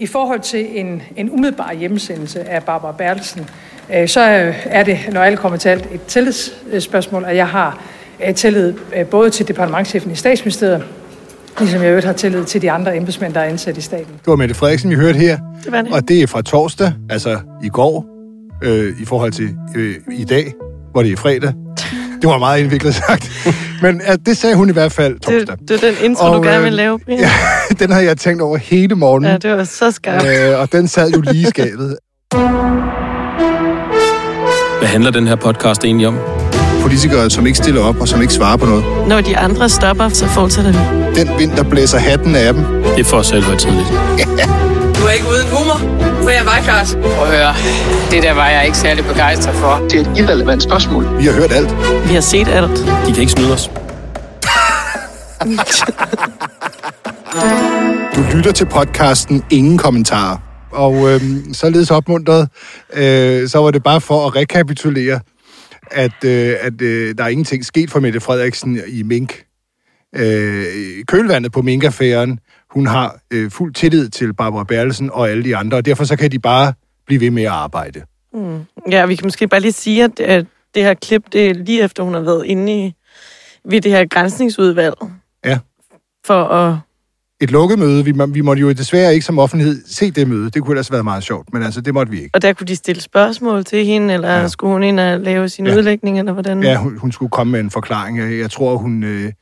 [0.00, 3.46] I forhold til en, en umiddelbar hjemmesendelse af Barbara Bertelsen,
[3.94, 4.20] øh, så
[4.64, 7.82] er det, når alt kommer til alt, et tillidsspørgsmål, at jeg har
[8.26, 10.84] øh, tillid øh, både til departementchefen i statsministeriet,
[11.58, 14.12] ligesom jeg øvrigt har tillid til de andre embedsmænd, der er ansat i staten.
[14.12, 15.38] Det var Mette Frederiksen, vi hørte her.
[15.64, 15.92] Det var det.
[15.92, 18.06] Og det er fra torsdag, altså i går,
[18.62, 20.54] øh, i forhold til øh, i dag,
[20.92, 21.52] hvor det er fredag.
[22.22, 23.30] Det var meget indviklet sagt.
[23.82, 25.56] Men at det sagde hun i hvert fald torsdag.
[25.58, 27.20] Det, det er den intro, og, du gerne vil lave, Brian.
[27.20, 27.30] Ja,
[27.80, 29.30] den har jeg tænkt over hele morgenen.
[29.30, 30.26] Ja, det var så skarpt.
[30.26, 31.96] Øh, og den sad jo lige i skabet.
[34.78, 36.18] Hvad handler den her podcast egentlig om?
[36.82, 38.84] Politikere, som ikke stiller op og som ikke svarer på noget.
[39.08, 40.78] Når de andre stopper, så fortsætter vi.
[41.20, 42.64] Den vind, der blæser hatten af dem.
[42.64, 43.88] Det er for selv tidligt.
[45.00, 46.94] Du er ikke uden humor, for jeg var Claus.
[46.94, 47.54] Prøv at høre,
[48.10, 49.86] det der var jeg ikke særlig begejstret for.
[49.90, 51.18] Det er et irrelevant spørgsmål.
[51.18, 51.70] Vi har hørt alt.
[52.08, 52.78] Vi har set alt.
[53.06, 53.70] De kan ikke snyde os.
[58.16, 60.36] Du lytter til podcasten Ingen Kommentarer.
[60.70, 62.48] Og øhm, således opmuntret,
[62.92, 65.20] øh, så var det bare for at rekapitulere,
[65.90, 69.44] at, øh, at øh, der er ingenting sket for Mette Frederiksen i Mink.
[70.16, 70.64] Øh,
[71.08, 72.38] kølvandet på Mink-affæren.
[72.70, 76.16] Hun har øh, fuld tillid til Barbara Bertelsen og alle de andre, og derfor så
[76.16, 76.72] kan de bare
[77.06, 78.02] blive ved med at arbejde.
[78.32, 78.64] Mm.
[78.90, 81.82] Ja, vi kan måske bare lige sige, at, at det her klip, det er lige
[81.82, 82.94] efter, hun har været inde i,
[83.64, 84.94] ved det her grænsningsudvalg.
[85.44, 85.58] Ja.
[86.24, 86.78] For at
[87.40, 88.04] et lukket møde.
[88.04, 90.50] Vi, må, vi måtte jo desværre ikke som offentlighed se det møde.
[90.50, 92.30] Det kunne ellers have været meget sjovt, men altså, det måtte vi ikke.
[92.34, 94.48] Og der kunne de stille spørgsmål til hende, eller ja.
[94.48, 95.76] skulle hun ind og lave sin ja.
[95.76, 96.62] udlægning, eller hvordan?
[96.62, 98.18] Ja, hun, hun skulle komme med en forklaring.
[98.18, 99.32] Jeg, jeg tror, hun, øh,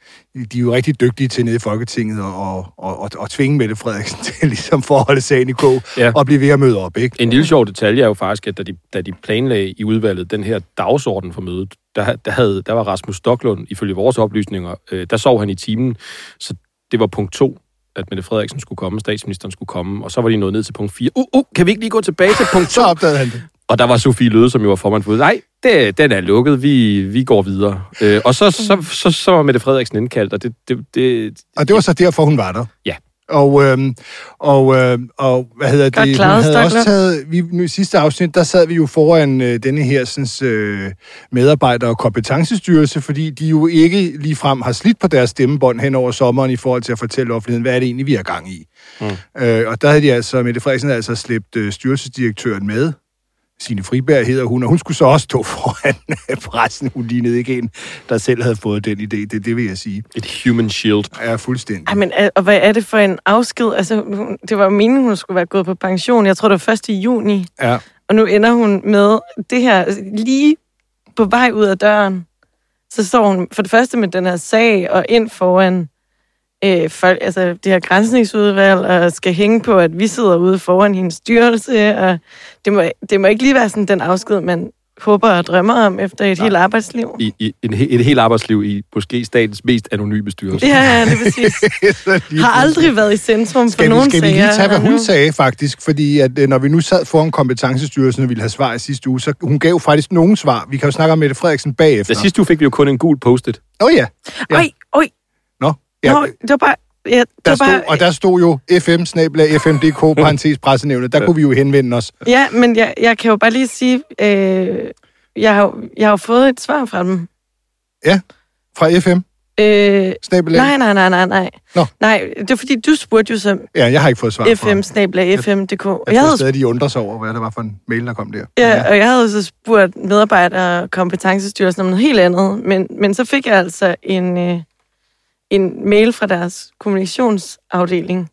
[0.52, 3.76] de er jo rigtig dygtige til nede i Folketinget og, og, og, og tvinge Mette
[3.76, 6.12] Frederiksen til ligesom for at holde sagen i kog ja.
[6.14, 6.96] og blive ved at møde op.
[6.96, 7.22] Ikke?
[7.22, 10.30] En lille sjov detalje er jo faktisk, at da de, da de planlagde i udvalget
[10.30, 14.74] den her dagsorden for mødet, der, der, havde, der var Rasmus Stoklund, ifølge vores oplysninger,
[14.92, 15.96] øh, der sov han i timen,
[16.41, 16.54] så
[16.92, 17.58] det var punkt to
[17.98, 20.72] at Mette Frederiksen skulle komme, statsministeren skulle komme, og så var de nået ned til
[20.72, 21.10] punkt 4.
[21.14, 22.72] Uh, uh, kan vi ikke lige gå tilbage til punkt 2?
[22.72, 23.42] så opdagede han det.
[23.68, 26.62] Og der var Sofie Løde, som jo var formand for Nej, det, den er lukket,
[26.62, 27.82] vi, vi går videre.
[28.00, 30.54] Øh, og så, så, så, så var Mette Frederiksen indkaldt, og det...
[30.69, 32.64] det, det og det var så derfor, hun var der?
[32.86, 32.94] Ja.
[33.28, 33.94] Og, øhm,
[34.39, 36.15] og, øh, og hvad hedder det?
[36.15, 39.41] Klaret, hun havde også taget, vi, nu i sidste afsnit, der sad vi jo foran
[39.41, 40.93] øh, denne her sådan, øh,
[41.33, 45.94] medarbejder- og kompetencestyrelse, fordi de jo ikke lige frem har slidt på deres stemmebånd hen
[45.94, 48.53] over sommeren i forhold til at fortælle offentligheden, hvad er det egentlig, vi er gang
[48.53, 48.66] i.
[49.00, 49.06] Mm.
[49.39, 52.93] Øh, og der havde de altså, Mette Frederiksen altså slæbt øh, styrelsesdirektøren med,
[53.60, 55.94] Signe Friberg hedder hun, og hun skulle så også stå foran
[56.50, 56.91] pressen.
[56.94, 57.70] Hun lignede ikke en,
[58.08, 59.26] der selv havde fået den idé.
[59.26, 60.02] Det, det vil jeg sige.
[60.16, 61.04] Et human shield.
[61.20, 61.88] Ja, fuldstændig.
[61.88, 63.72] Ej, men, og hvad er det for en afsked?
[63.76, 64.04] Altså,
[64.48, 66.26] det var jo meningen, hun skulle være gået på pension.
[66.26, 67.47] Jeg tror, det var først i juni.
[67.62, 67.78] Ja.
[68.08, 69.18] Og nu ender hun med
[69.50, 69.84] det her
[70.16, 70.56] lige
[71.16, 72.26] på vej ud af døren.
[72.91, 75.88] Så står hun for det første med den her sag og ind foran
[76.64, 80.94] øh, folk, altså det her grænsningsudvalg, og skal hænge på, at vi sidder ude foran
[80.94, 82.19] hendes styrelse, og
[82.64, 84.70] det må, det må ikke lige være sådan den afsked, man
[85.00, 86.44] håber og drømmer om efter et Nej.
[86.44, 87.16] helt arbejdsliv.
[87.18, 90.66] I, i en, et helt arbejdsliv i måske statens mest anonyme styrelse.
[90.66, 92.41] Ja, ja, det er præcis.
[92.41, 94.98] Har aldrig været i centrum skal for nogen Skal vi lige tage, hvad hun nu?
[94.98, 95.82] sagde faktisk?
[95.82, 99.08] Fordi at, øh, når vi nu sad foran kompetencestyrelsen og ville have svar i sidste
[99.08, 100.66] uge, så hun gav faktisk nogen svar.
[100.70, 102.14] Vi kan jo snakke om Mette Frederiksen bagefter.
[102.14, 103.60] Da sidste uge fik vi jo kun en gul post-it.
[103.80, 104.06] Åh oh, ja.
[104.50, 104.56] ja.
[104.56, 105.08] Oj, oj,
[106.04, 106.75] Ja, Nå, det var bare...
[107.06, 107.82] Ja, det der var stod, bare...
[107.86, 111.12] Og der stod jo FM, snabla, FMDK, parentes, pressenævnet.
[111.12, 112.12] Der kunne vi jo henvende os.
[112.26, 114.78] Ja, men jeg, jeg kan jo bare lige sige, øh,
[115.36, 117.28] jeg, har, jeg har jo fået et svar fra dem.
[118.06, 118.20] Ja,
[118.78, 119.19] fra FM?
[119.60, 120.59] Øh, snabla.
[120.59, 121.50] nej, nej, nej, nej, nej.
[121.75, 121.86] Nå.
[122.00, 123.59] Nej, det er fordi, du spurgte jo så...
[123.76, 125.84] Ja, jeg har ikke fået svar fra FM, snabla, FM.dk.
[125.84, 128.06] Jeg, jeg, jeg tror stadig, de undrer sig over, hvad det var for en mail,
[128.06, 128.44] der kom der.
[128.59, 128.88] Ja, ja.
[128.88, 133.25] og jeg havde så spurgt medarbejdere og kompetencestyrelsen om noget helt andet, men, men så
[133.25, 134.38] fik jeg altså en...
[134.38, 134.60] Øh,
[135.50, 138.31] en mail fra deres kommunikationsafdeling.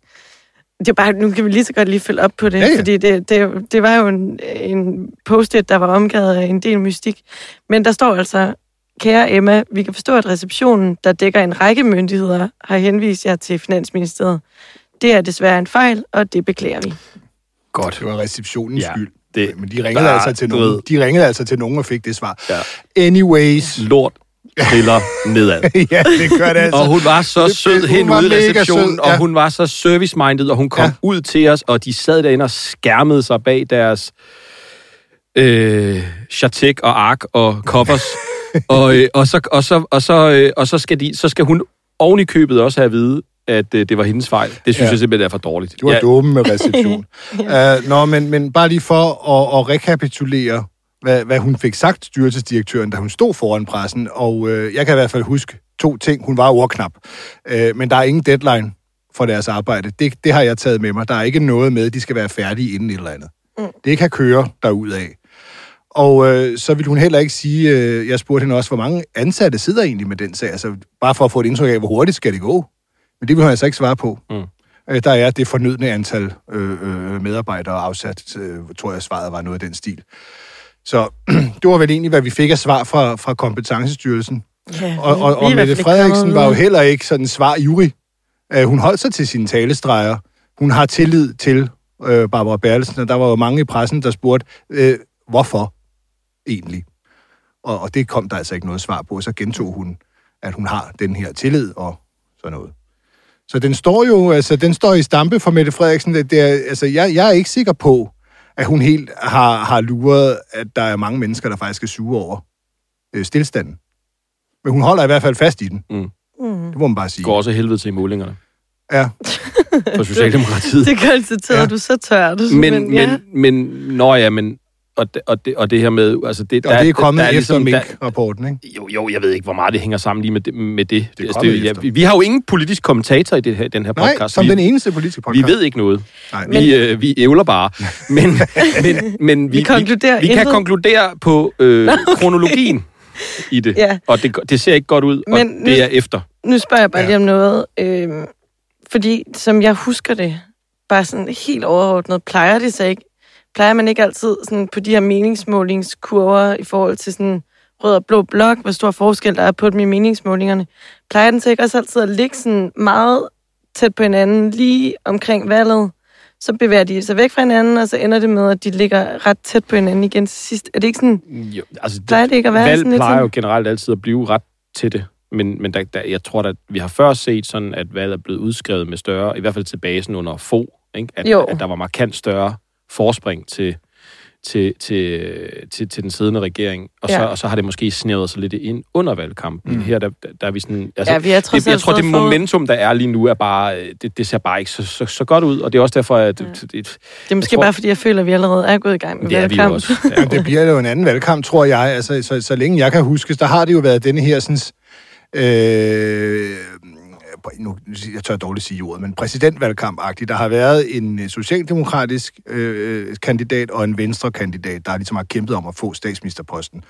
[0.79, 2.65] Det er bare, nu kan vi lige så godt lige følge op på det, ja,
[2.65, 2.77] ja.
[2.77, 6.79] fordi det, det, det var jo en, en post-it, der var omgivet af en del
[6.79, 7.21] mystik.
[7.69, 8.53] Men der står altså,
[8.99, 13.35] kære Emma, vi kan forstå, at receptionen, der dækker en række myndigheder, har henvist jer
[13.35, 14.41] til Finansministeriet.
[15.01, 16.93] Det er desværre en fejl, og det beklager vi.
[17.73, 17.97] Godt.
[17.99, 18.91] Det var receptionens ja.
[18.93, 19.11] skyld.
[19.35, 20.81] Det, Men de ringede, der, altså til nogen.
[20.89, 22.43] de ringede altså til nogen og fik det svar.
[22.49, 22.59] Ja.
[23.05, 23.79] Anyways.
[23.79, 24.13] Lort
[24.61, 25.61] triller nedad.
[25.91, 26.81] ja, det gør det altså.
[26.81, 29.11] Og hun var så det, sød hen ude i receptionen, sød, ja.
[29.11, 30.91] og hun var så service-minded, og hun kom ja.
[31.01, 34.11] ud til os, og de sad derinde og skærmede sig bag deres
[35.37, 38.03] øh, chatek og ark og covers.
[38.67, 41.45] og, øh, og, så, og, så, og, så, øh, og så, skal de, så skal
[41.45, 41.61] hun
[41.99, 44.49] oven i købet også have at vide, at øh, det var hendes fejl.
[44.65, 44.91] Det synes ja.
[44.91, 45.75] jeg simpelthen er for dårligt.
[45.81, 45.99] Du var ja.
[45.99, 47.05] dumme med reception.
[47.39, 47.77] ja.
[47.77, 50.63] uh, nå, men, men bare lige for at, at rekapitulere
[51.05, 54.09] hvad, hvad hun fik sagt, styrelsesdirektøren, da hun stod foran pressen.
[54.11, 56.25] Og øh, jeg kan i hvert fald huske to ting.
[56.25, 56.91] Hun var ordknap.
[57.47, 58.71] Øh, men der er ingen deadline
[59.15, 59.91] for deres arbejde.
[59.99, 61.07] Det, det har jeg taget med mig.
[61.07, 63.29] Der er ikke noget med, at de skal være færdige inden et eller andet.
[63.57, 63.65] Mm.
[63.83, 65.15] Det kan køre af.
[65.89, 69.03] Og øh, så vil hun heller ikke sige, øh, jeg spurgte hende også, hvor mange
[69.15, 71.87] ansatte sidder egentlig med den sag, altså bare for at få et indtryk af, hvor
[71.87, 72.65] hurtigt skal det gå.
[73.21, 74.19] Men det vil hun altså ikke svare på.
[74.29, 74.43] Mm.
[74.89, 79.41] Øh, der er det fornødne antal øh, øh, medarbejdere afsat, øh, tror jeg svaret var
[79.41, 80.03] noget af den stil.
[80.85, 81.09] Så
[81.61, 84.43] det var vel egentlig, hvad vi fik af svar fra, fra Kompetencestyrelsen.
[84.81, 87.91] Ja, og og, og Mette Frederiksen var jo heller ikke sådan svar juri.
[88.55, 90.17] Uh, hun holdt sig til sine talestreger.
[90.59, 91.69] Hun har tillid til
[92.03, 94.99] øh, Barbara Bertelsen, og der var jo mange i pressen, der spurgte, øh,
[95.29, 95.73] hvorfor
[96.47, 96.83] egentlig?
[97.63, 99.21] Og, og det kom der altså ikke noget svar på.
[99.21, 99.97] Så gentog hun,
[100.43, 101.95] at hun har den her tillid og
[102.39, 102.71] sådan noget.
[103.47, 106.13] Så den står jo, altså, den står i stampe for Mette Frederiksen.
[106.13, 108.09] Det er, altså, jeg, jeg er ikke sikker på,
[108.57, 112.21] at hun helt har, har luret, at der er mange mennesker, der faktisk er sure
[112.21, 112.39] over
[113.15, 113.75] øh, stillstanden.
[114.63, 115.83] Men hun holder i hvert fald fast i den.
[115.89, 116.09] Mm.
[116.39, 116.69] Mm.
[116.69, 117.23] Det må man bare sige.
[117.23, 118.35] Går også helvede til i målingerne.
[118.91, 119.09] Ja.
[119.95, 120.85] For Socialdemokratiet.
[120.87, 121.63] det gør altid til, ja.
[121.63, 122.57] at du så tør det.
[122.57, 123.17] Men, men, ja.
[123.33, 123.53] men,
[123.87, 124.59] nå ja, men
[124.95, 126.17] og det, og, det, og det her med...
[126.25, 128.75] Altså det, og der, det er kommet der, der er efter ligesom, Mink-rapporten, ikke?
[128.77, 130.53] Jo, jo, jeg ved ikke, hvor meget det hænger sammen lige med det.
[130.53, 131.07] Med det.
[131.17, 133.85] det, altså, det ja, vi, vi har jo ingen politisk kommentator i det her, den
[133.85, 134.19] her podcast.
[134.19, 135.47] Nej, som vi, den eneste politiske podcast.
[135.47, 136.03] Vi ved ikke noget.
[136.31, 137.69] Nej, men, vi, øh, vi ævler bare.
[138.09, 138.39] Men,
[138.85, 142.15] men, men vi, vi, konkluderer vi, vi kan konkludere på øh, okay.
[142.17, 142.85] kronologien
[143.51, 143.77] i det.
[143.77, 143.97] Ja.
[144.07, 146.19] Og det, det ser ikke godt ud, men og nu, det er efter.
[146.45, 147.07] Nu spørger jeg bare ja.
[147.07, 147.65] lige om noget.
[147.79, 148.09] Øh,
[148.91, 150.39] fordi som jeg husker det,
[150.89, 153.01] bare sådan helt overordnet, plejer det sig ikke
[153.55, 157.43] plejer man ikke altid sådan på de her meningsmålingskurver i forhold til sådan
[157.83, 160.67] rød og blå blok, hvor stor forskel der er på dem i meningsmålingerne,
[161.09, 163.29] plejer den så ikke også altid at ligge sådan meget
[163.75, 165.91] tæt på hinanden lige omkring valget,
[166.39, 169.27] så bevæger de sig væk fra hinanden, og så ender det med, at de ligger
[169.27, 170.69] ret tæt på hinanden igen til sidst.
[170.73, 171.23] Er det ikke sådan...
[171.29, 173.91] Jo, altså det, plejer det ikke at være valg sådan lidt plejer jo generelt altid
[173.91, 174.41] at blive ret
[174.75, 175.05] tætte.
[175.31, 178.17] Men, men der, der, jeg tror, at vi har før set sådan, at valget er
[178.17, 180.65] blevet udskrevet med større, i hvert fald til basen under få,
[180.95, 181.13] ikke?
[181.15, 181.43] At, jo.
[181.43, 182.55] at der var markant større
[182.89, 183.75] forspring til,
[184.45, 185.29] til, til,
[185.71, 187.17] til, til den siddende regering, og, ja.
[187.17, 189.75] så, og så har det måske snævret sig lidt ind under valgkampen.
[189.75, 189.81] Mm.
[189.81, 190.09] Her der,
[190.41, 190.91] der er vi sådan...
[190.97, 193.75] Altså, ja, vi er det, jeg tror, det momentum, der er lige nu, er bare,
[194.01, 196.17] det, det ser bare ikke så, så, så godt ud, og det er også derfor,
[196.17, 196.41] at...
[196.41, 196.45] Ja.
[196.45, 196.99] Det, det,
[197.31, 199.29] er måske tror, bare, fordi jeg føler, at vi allerede er gået i gang med
[199.29, 199.61] det valgkamp.
[199.61, 199.93] Er vi også.
[200.17, 200.25] Ja.
[200.35, 201.79] det bliver jo en anden valgkamp, tror jeg.
[201.79, 204.57] Altså, så, så længe jeg kan huske, der har det jo været denne her sådan,
[205.35, 206.57] øh,
[207.59, 207.77] nu,
[208.13, 210.27] jeg tør dårligt sige ordet, men præsidentvalgkamp-agtigt.
[210.27, 215.23] Der har været en øh, socialdemokratisk øh, kandidat og en venstre kandidat, der ligesom har
[215.23, 216.83] kæmpet om at få statsministerposten.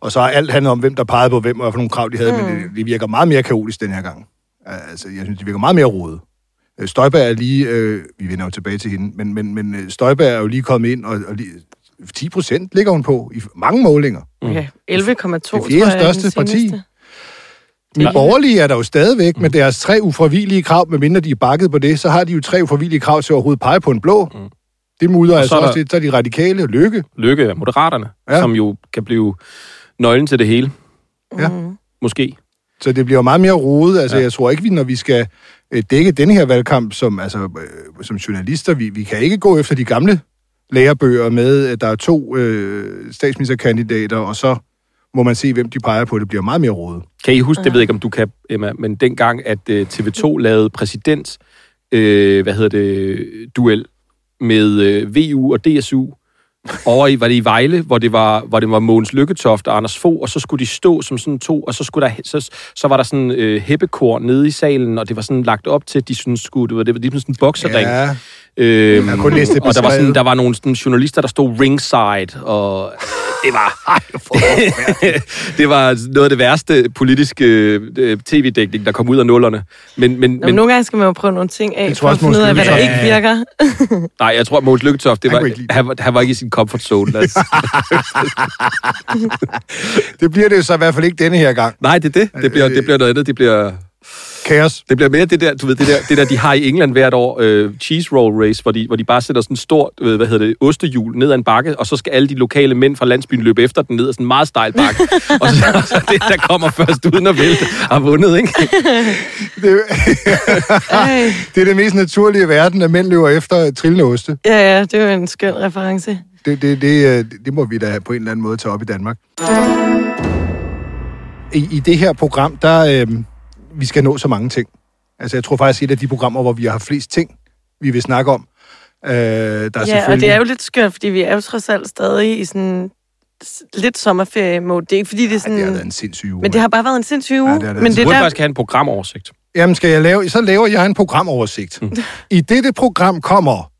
[0.00, 2.08] Og så har alt handlet om, hvem der pegede på hvem, og for nogle krav
[2.12, 2.38] de havde, mm.
[2.38, 4.26] men det, det virker meget mere kaotisk den her gang.
[4.66, 6.20] Altså, jeg synes, det virker meget mere rodet.
[6.80, 9.90] Øh, Støjberg er lige, øh, vi vender jo tilbage til hende, men, men, men øh,
[9.90, 11.50] Støjberg er jo lige kommet ind, og, og lige,
[12.14, 14.20] 10 procent ligger hun på i mange målinger.
[14.40, 15.86] Okay, 11,2 tror jeg.
[15.86, 16.72] Det største parti.
[17.96, 19.42] Nye borgerlige er der jo stadigvæk mm.
[19.42, 22.40] med deres tre ufravillige krav, medmindre de er bakket på det, så har de jo
[22.40, 24.28] tre ufravillige krav til at overhovedet pege på en blå.
[24.34, 24.48] Mm.
[25.00, 27.04] Det mudder altså også lidt, så er de radikale lykke.
[27.16, 28.40] Lykke er moderaterne, ja.
[28.40, 29.34] som jo kan blive
[29.98, 30.72] nøglen til det hele.
[31.38, 31.48] Ja.
[31.48, 31.76] Mm.
[32.02, 32.36] Måske.
[32.80, 34.00] Så det bliver meget mere rodet.
[34.00, 34.22] Altså, ja.
[34.22, 35.26] jeg tror ikke, vi, når vi skal
[35.70, 39.58] øh, dække denne her valgkamp som, altså, øh, som journalister, vi, vi kan ikke gå
[39.58, 40.20] efter de gamle
[40.70, 44.56] lærebøger med, at der er to øh, statsministerkandidater, og så
[45.14, 46.18] må man se, hvem de peger på.
[46.18, 47.02] Det bliver meget mere rådet.
[47.24, 50.38] Kan I huske, det ved ikke, om du kan, Emma, men dengang, at øh, TV2
[50.38, 51.38] lavede præsident,
[51.94, 51.98] uh,
[52.42, 53.26] hvad hedder det,
[53.56, 53.84] duel
[54.40, 56.06] med uh, VU og DSU,
[56.86, 59.76] over i, var det i Vejle, hvor det var, hvor det var Mogens Lykketoft og
[59.76, 62.50] Anders Fogh, og så skulle de stå som sådan to, og så, skulle der, så,
[62.74, 65.86] så var der sådan øh, heppekor nede i salen, og det var sådan lagt op
[65.86, 67.88] til, at de synes skulle, det var, det var ligesom sådan en boksering.
[67.88, 68.16] Ja.
[68.58, 71.28] Øhm, jeg kunne læse det og der var, sådan, der var nogle sådan, journalister, der
[71.28, 72.92] stod ringside, og
[73.44, 73.68] det var...
[75.58, 77.44] det var noget af det værste politiske
[77.98, 79.62] øh, tv-dækning, der kom ud af nullerne.
[79.96, 82.18] Men, men, Nå, men, nogle gange skal man jo prøve nogle ting af, for at
[82.18, 83.44] finde ud af, hvad der ikke virker.
[84.24, 86.82] Nej, jeg tror, at Mogens Lykketoft, det var, han, han var ikke i sin comfort
[86.82, 87.12] zone.
[90.20, 91.76] det bliver det jo så i hvert fald ikke denne her gang.
[91.80, 92.42] Nej, det er det.
[92.42, 93.26] Det bliver, det bliver noget andet.
[93.26, 93.72] Det bliver
[94.48, 94.84] kaos.
[94.88, 96.92] Det bliver mere det der, du ved, det der, det der de har i England
[96.92, 99.90] hvert år, øh, cheese roll race, hvor de, hvor de bare sætter sådan en stort,
[100.00, 102.74] øh, hvad hedder det, ostehjul ned ad en bakke, og så skal alle de lokale
[102.74, 105.02] mænd fra landsbyen løbe efter den ned ad sådan en meget stejl bakke.
[105.42, 108.48] og så, og så det, der kommer først uden at vælte, har vundet, ikke?
[109.62, 109.80] det,
[111.54, 114.38] det er det mest naturlige i verden, at mænd løber efter trillende oste.
[114.44, 116.18] Ja, ja, det er jo en skøn reference.
[116.44, 118.82] Det, det, det, øh, det må vi da på en eller anden måde tage op
[118.82, 119.16] i Danmark.
[121.52, 123.04] I, i det her program, der...
[123.06, 123.06] Øh,
[123.74, 124.68] vi skal nå så mange ting.
[125.18, 127.30] Altså, jeg tror faktisk, et af de programmer, hvor vi har flest ting,
[127.80, 128.48] vi vil snakke om.
[129.06, 130.12] Øh, der er ja, selvfølgelig...
[130.12, 132.90] og det er jo lidt skørt, fordi vi er jo trods alt stadig i sådan
[133.74, 134.86] lidt sommerferie-mode.
[134.86, 135.58] Det er ikke fordi, det er sådan...
[135.58, 136.42] Ja, det har været en sindssyg uge.
[136.42, 137.50] Men det har bare været en sindssyg uge.
[137.50, 137.74] Ja, det det.
[137.74, 138.22] Men det, det burde der...
[138.22, 139.32] faktisk have en programoversigt.
[139.54, 140.28] Jamen, skal jeg lave...
[140.28, 141.82] Så laver jeg en programoversigt.
[141.82, 141.96] Mm.
[142.30, 143.70] I dette program kommer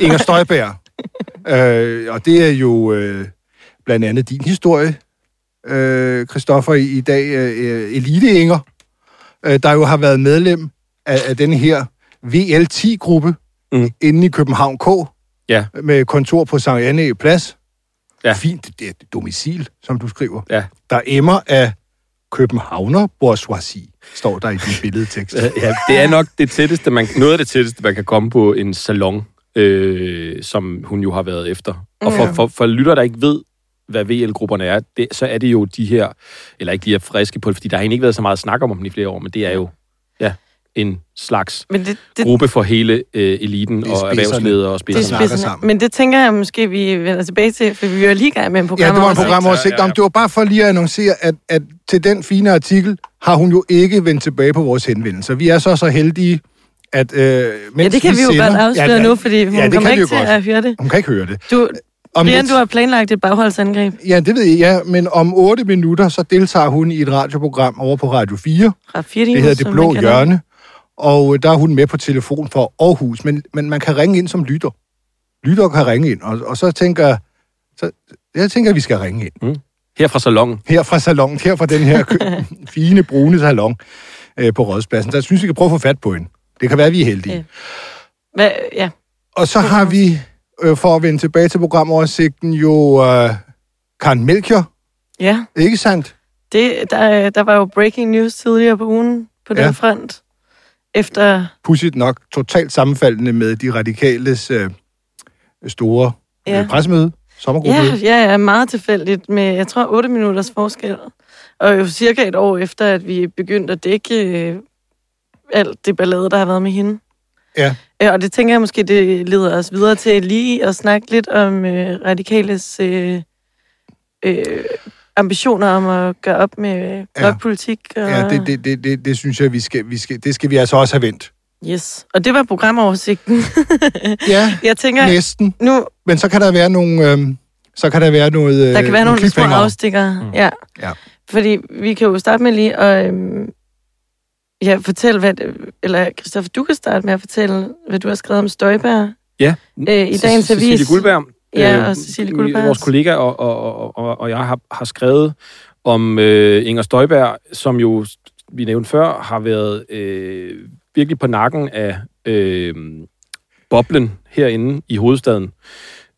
[0.00, 0.74] Inger Støjberg.
[1.54, 3.26] øh, og det er jo øh,
[3.84, 4.96] blandt andet din historie,
[5.66, 7.26] øh, Christoffer, i, i dag.
[7.26, 8.58] Øh, Elite Inger,
[9.46, 10.70] øh, der jo har været medlem
[11.06, 11.84] af, af den her
[12.26, 13.34] VL10-gruppe
[13.72, 13.90] mm.
[14.00, 14.86] inde i København K.
[15.48, 15.66] Ja.
[15.82, 17.56] Med kontor på Sankt Anne Plads.
[18.24, 18.32] Ja.
[18.32, 20.42] Fint, det er et domicil, som du skriver.
[20.50, 20.64] Ja.
[20.90, 21.72] Der emmer af
[22.32, 25.34] københavner bourgeoisie, står der i din billedtekst.
[25.62, 28.52] ja, det er nok det tætteste, man, noget af det tætteste, man kan komme på
[28.52, 29.26] en salon,
[29.56, 31.86] øh, som hun jo har været efter.
[32.00, 33.40] Og for, for, for lytter, der ikke ved,
[33.88, 36.08] hvad VL-grupperne er, det, så er det jo de her,
[36.60, 38.62] eller ikke de her friske på fordi der har egentlig ikke været så meget snak
[38.62, 39.68] om dem i flere år, men det er jo
[40.20, 40.32] ja,
[40.74, 45.28] en slags men det, det, gruppe for hele øh, eliten og erhvervsledere og spidserne.
[45.28, 45.66] Det sammen.
[45.66, 48.60] Men det tænker jeg måske, vi vender tilbage til, for vi er lige gang med
[48.60, 48.86] en program.
[48.86, 49.72] Ja, det var en programoversigt.
[49.72, 49.92] Ja, ja, ja.
[49.92, 53.50] Det var bare for lige at annoncere, at, at til den fine artikel har hun
[53.50, 55.34] jo ikke vendt tilbage på vores henvendelser.
[55.34, 56.40] Vi er så så heldige,
[56.92, 57.20] at øh,
[57.78, 59.90] Ja, det kan vi, vi jo sender, godt afsløre ja, nu, fordi hun ja, kommer
[59.90, 60.28] ikke til godt.
[60.28, 60.76] at høre det.
[60.78, 61.50] Hun kan ikke høre det.
[61.50, 61.68] Du,
[62.16, 63.94] om Brian, lidt, du har planlagt et bagholdsangreb.
[64.08, 64.82] Ja, det ved jeg, ja.
[64.82, 68.72] Men om 8 minutter, så deltager hun i et radioprogram over på Radio 4.
[68.94, 70.40] Radio 4 det hedder Det Blå Hjørne.
[70.98, 73.24] Og øh, der er hun med på telefon for Aarhus.
[73.24, 74.70] Men, men man kan ringe ind som lytter.
[75.46, 76.22] Lytter kan ringe ind.
[76.22, 77.16] Og, og så tænker
[77.76, 77.90] så,
[78.34, 79.32] jeg tænker, at vi skal ringe ind.
[79.42, 79.56] Mm.
[79.98, 80.60] Her fra salongen.
[80.66, 81.40] Her fra salongen.
[81.40, 82.04] Her fra den her
[82.74, 83.76] fine, brune salon
[84.36, 85.12] øh, på Rådspladsen.
[85.12, 86.28] Så jeg synes, vi kan prøve at få fat på hende.
[86.60, 87.36] Det kan være, at vi er heldige.
[87.36, 87.42] Ja.
[88.34, 88.90] Hvad, ja.
[89.36, 90.18] Og så har vi
[90.62, 93.30] øh, for at vende tilbage til programoversigten, jo øh,
[94.00, 94.72] Karen Melchior.
[95.20, 95.44] Ja.
[95.56, 96.16] Ikke sandt?
[96.52, 99.70] Det, der, der var jo breaking news tidligere på ugen på den ja.
[99.70, 100.22] front.
[100.94, 101.46] Efter...
[101.64, 104.70] Pudsigt nok totalt sammenfaldende med de radikales øh,
[105.66, 106.12] store
[106.48, 106.62] øh, ja.
[106.62, 107.80] øh, pressemøde, sommergruppe.
[107.80, 110.96] Ja, ja, ja, meget tilfældigt med, jeg tror, 8 minutters forskel.
[111.58, 114.56] Og jo cirka et år efter, at vi begyndte at dække øh,
[115.52, 116.98] alt det ballade, der har været med hende.
[117.56, 117.76] Ja.
[118.02, 121.28] Øh, og det tænker jeg måske, det leder os videre til lige at snakke lidt
[121.28, 123.22] om øh, radikales øh,
[124.24, 124.64] øh,
[125.16, 127.80] ambitioner om at gøre op med blokpolitik.
[127.96, 128.10] Ja, og...
[128.10, 130.56] ja det, det, det, det, det synes jeg, vi skal, vi skal, det skal vi
[130.56, 131.32] altså også have vendt.
[131.66, 133.42] Yes, og det var programoversigten.
[134.28, 135.54] ja, jeg tænker, næsten.
[135.60, 137.12] Nu, Men så kan der være nogle...
[137.12, 137.18] Øh,
[137.76, 138.74] så kan der være noget...
[138.74, 140.34] Der kan være nogle, nogle små afstikker, mm.
[140.34, 140.50] ja.
[140.82, 140.92] ja.
[141.30, 143.48] Fordi vi kan jo starte med lige at øhm,
[144.62, 145.34] Ja, fortæl, hvad,
[145.82, 149.12] eller Christoffer, du kan starte med at fortælle, hvad du har skrevet om Støjberg.
[149.40, 149.54] Ja,
[149.88, 150.62] øh, i dagens avis.
[150.62, 151.24] Cecilie Guldberg.
[151.54, 152.64] Ja, øh, og Cecilie Guldberg.
[152.64, 155.34] Vores kollega og, og, og, og jeg har, har skrevet
[155.84, 158.06] om øh, Inger Støjberg, som jo,
[158.52, 162.74] vi nævnte før, har været øh, virkelig på nakken af øh,
[163.70, 165.52] boblen herinde i hovedstaden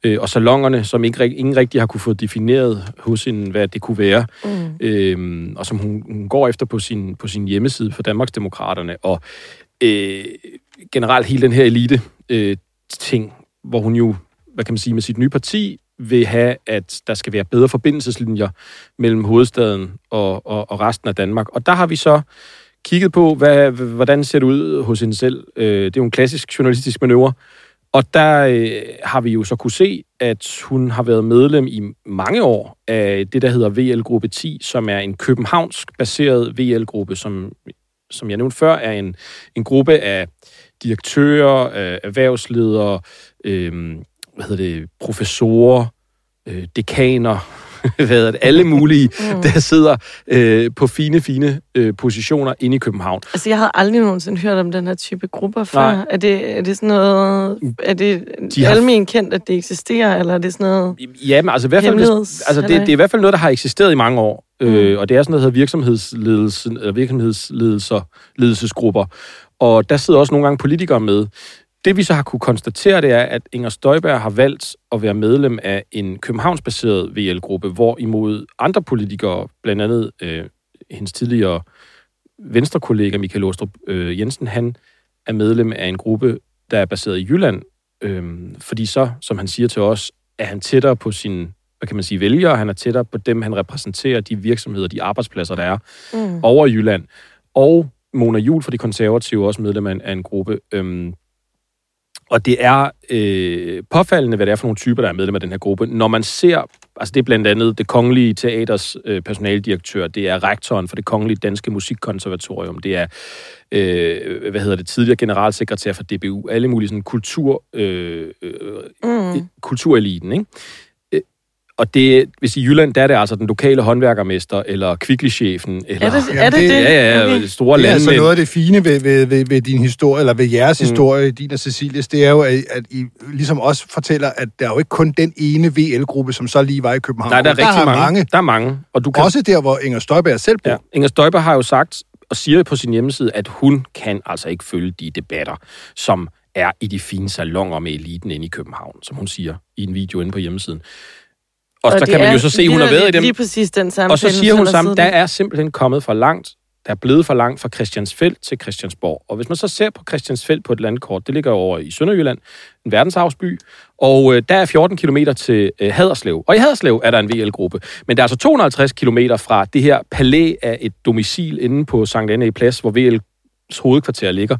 [0.05, 3.83] øh, og salongerne, som ikke, ingen rigtig har kunne få defineret hos hende, hvad det
[3.83, 4.77] kunne være, mm.
[4.81, 9.21] øh, og som hun, hun går efter på sin, på sin hjemmeside for Danmarksdemokraterne, og
[9.83, 10.25] øh,
[10.93, 12.57] generelt hele den her elite øh,
[12.91, 13.33] ting,
[13.65, 14.17] hvor hun jo,
[14.55, 17.69] hvad kan man sige, med sit nye parti vil have, at der skal være bedre
[17.69, 18.49] forbindelseslinjer
[18.99, 21.49] mellem hovedstaden og, og, og resten af Danmark.
[21.49, 22.21] Og der har vi så
[22.85, 25.47] kigget på, hvad, hvordan ser det ud hos hende selv.
[25.57, 27.33] Øh, det er jo en klassisk journalistisk manøvre,
[27.93, 31.83] og der øh, har vi jo så kunne se, at hun har været medlem i
[32.07, 37.53] mange år af det, der hedder VL-gruppe 10, som er en københavnsk-baseret VL-gruppe, som,
[38.11, 39.17] som jeg nævnte før, er en,
[39.57, 40.27] en gruppe af
[40.83, 43.01] direktører, øh, erhvervsledere,
[43.45, 43.97] øh,
[44.35, 45.87] hvad hedder det, professorer,
[46.47, 47.68] øh, dekaner,
[48.07, 49.43] hvad det, alle mulige, mm.
[49.43, 53.21] der sidder øh, på fine, fine øh, positioner inde i København.
[53.35, 56.05] Altså, jeg havde aldrig nogensinde hørt om den her type grupper før.
[56.11, 57.59] Er det, er det sådan noget...
[57.83, 58.75] Er det De har...
[58.75, 60.97] almen kendt, at det eksisterer, eller er det sådan noget...
[61.29, 63.33] Ja, men altså, i hvert fald, hvis, altså det, det er i hvert fald noget,
[63.33, 64.45] der har eksisteret i mange år.
[64.61, 64.67] Mm.
[64.67, 68.01] Øh, og det er sådan noget, der hedder virksomhedsledelse, eller virksomhedsledelser,
[68.39, 69.05] ledelsesgrupper.
[69.61, 71.27] Og der sidder også nogle gange politikere med.
[71.85, 75.15] Det vi så har kunne konstatere, det er, at Inger Støjberg har valgt at være
[75.15, 80.45] medlem af en københavnsbaseret VL-gruppe, hvor imod andre politikere, blandt andet øh,
[80.91, 81.63] hendes tidligere
[82.39, 84.77] venstrekollega Michael Åstrup øh, Jensen, han
[85.27, 86.39] er medlem af en gruppe,
[86.71, 87.63] der er baseret i Jylland,
[88.03, 88.25] øh,
[88.59, 92.03] fordi så, som han siger til os, er han tættere på sin hvad kan man
[92.03, 95.79] sige, vælgere, han er tættere på dem, han repræsenterer, de virksomheder, de arbejdspladser, der er
[96.13, 96.45] mm.
[96.45, 97.05] over i Jylland.
[97.55, 101.13] Og Mona Jul for de konservative, også medlem af en, af en gruppe, øh,
[102.31, 105.41] og det er øh, påfaldende, hvad det er for nogle typer, der er medlem af
[105.41, 105.87] den her gruppe.
[105.87, 106.63] Når man ser,
[106.97, 111.05] altså det er blandt andet det kongelige teaters øh, personaldirektør, det er rektoren for det
[111.05, 113.07] kongelige danske musikkonservatorium, det er,
[113.73, 118.53] øh, hvad hedder det, tidligere generalsekretær for DBU, alle mulige sådan kultur, øh, øh,
[119.05, 119.49] mm.
[119.61, 120.45] kultureliten, ikke?
[121.79, 126.07] Og det, hvis i Jylland, der er det altså den lokale håndværkermester, eller kviklichefen, eller...
[126.07, 126.61] Er det er det?
[126.61, 126.69] det?
[126.69, 127.47] Ja, ja, okay.
[127.47, 128.01] store det landmænd.
[128.01, 130.51] Det er altså noget af det fine ved, ved, ved, ved din historie, eller ved
[130.51, 130.85] jeres mm.
[130.89, 134.67] historie, din og Cecilies, det er jo, at, at I ligesom også fortæller, at der
[134.67, 137.33] er jo ikke kun den ene VL-gruppe, som så lige var i København.
[137.33, 138.01] Nej, der er der rigtig er mange.
[138.01, 138.27] mange.
[138.33, 138.79] Der er mange.
[138.93, 139.25] Og du kan...
[139.25, 140.71] Også der, hvor Inger Støjberg selv bor.
[140.71, 140.77] Ja.
[140.93, 144.65] Inger Støjberg har jo sagt, og siger på sin hjemmeside, at hun kan altså ikke
[144.65, 145.57] følge de debatter,
[145.97, 149.83] som er i de fine salonger med eliten inde i København, som hun siger i
[149.83, 150.83] en video inde på hjemmesiden.
[151.83, 153.23] Og, og så kan man jo så se, hun har været i dem.
[153.23, 156.55] Lige præcis den samme Og så siger hun sammen, der er simpelthen kommet for langt.
[156.87, 159.25] Der er blevet for langt fra Christiansfeldt til Christiansborg.
[159.29, 162.39] Og hvis man så ser på Christiansfeldt på et landkort, det ligger over i Sønderjylland,
[162.87, 163.59] en verdenshavsby,
[163.99, 166.45] og øh, der er 14 km til øh, Haderslev.
[166.47, 167.81] Og i Haderslev er der en VL-gruppe.
[168.07, 172.07] Men der er altså 250 km fra det her palæ af et domicil inde på
[172.07, 173.21] Sankt Anne i Plads, hvor VL
[173.81, 174.57] hovedkvarter ligger,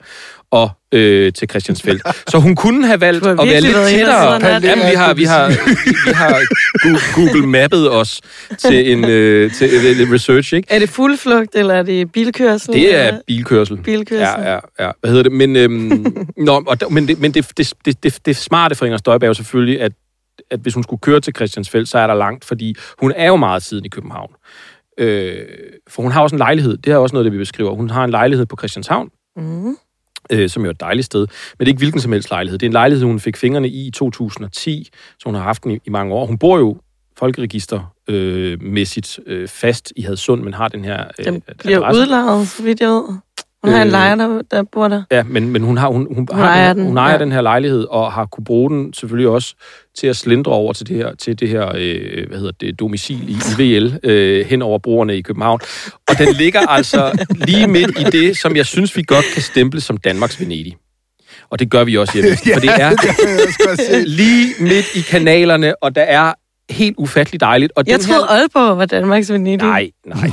[0.51, 2.03] og øh, til Christiansfeldt.
[2.31, 4.33] Så hun kunne have valgt at være lidt tættere.
[4.45, 5.49] Jamen, vi har, vi har,
[6.07, 6.41] vi har
[7.15, 8.21] Google mappet os
[8.59, 10.69] til en øh, til en research, ikke?
[10.71, 12.75] Er det fuldflugt, eller er det bilkørsel?
[12.75, 13.77] Det er bilkørsel.
[13.77, 14.43] Bilkørsel.
[14.45, 14.91] Ja, ja, ja.
[15.01, 15.33] Hvad hedder det?
[15.33, 18.99] Men, øhm, nå, og, men, det, men det, det, det, det, det smarte for Inger
[18.99, 19.93] Støjberg er jo selvfølgelig, at,
[20.51, 23.37] at hvis hun skulle køre til Christiansfeldt, så er der langt, fordi hun er jo
[23.37, 24.31] meget siden i København.
[24.99, 25.37] Øh,
[25.89, 26.77] for hun har også en lejlighed.
[26.77, 27.75] Det er også noget, det vi beskriver.
[27.75, 29.77] Hun har en lejlighed på Christianshavn, mm.
[30.33, 31.21] Øh, som jo er et dejligt sted.
[31.21, 31.29] Men
[31.61, 32.59] det er ikke hvilken som helst lejlighed.
[32.59, 35.71] Det er en lejlighed, hun fik fingrene i i 2010, så hun har haft den
[35.71, 36.27] i, i mange år.
[36.27, 36.77] Hun bor jo
[37.19, 42.03] folkeregistermæssigt øh, øh, fast i Hadsund, men har den her øh, Den bliver adresse.
[42.03, 43.05] udlejet, så vidt jeg ved.
[43.65, 45.03] Hun har en øh, lejer, der, der bor der.
[45.11, 47.19] Ja, men, men hun, har, hun, hun, hun har ejer, den, hun ejer ja.
[47.19, 49.55] den her lejlighed, og har kunne bruge den selvfølgelig også
[49.99, 53.29] til at slindre over til det her, til det her øh, hvad hedder det, domicil
[53.29, 55.61] i, i VL, øh, hen over brugerne i København.
[56.09, 59.81] Og den ligger altså lige midt i det, som jeg synes, vi godt kan stemple
[59.81, 60.77] som Danmarks Venedig.
[61.51, 62.31] Og det gør vi også hjemme.
[62.47, 66.33] ja, for det er lige midt i kanalerne, og der er
[66.71, 67.73] helt ufattelig dejligt.
[67.77, 68.41] Og jeg troede, her...
[68.41, 69.57] Aalborg var Danmarks Venedig.
[69.57, 70.31] Nej, nej.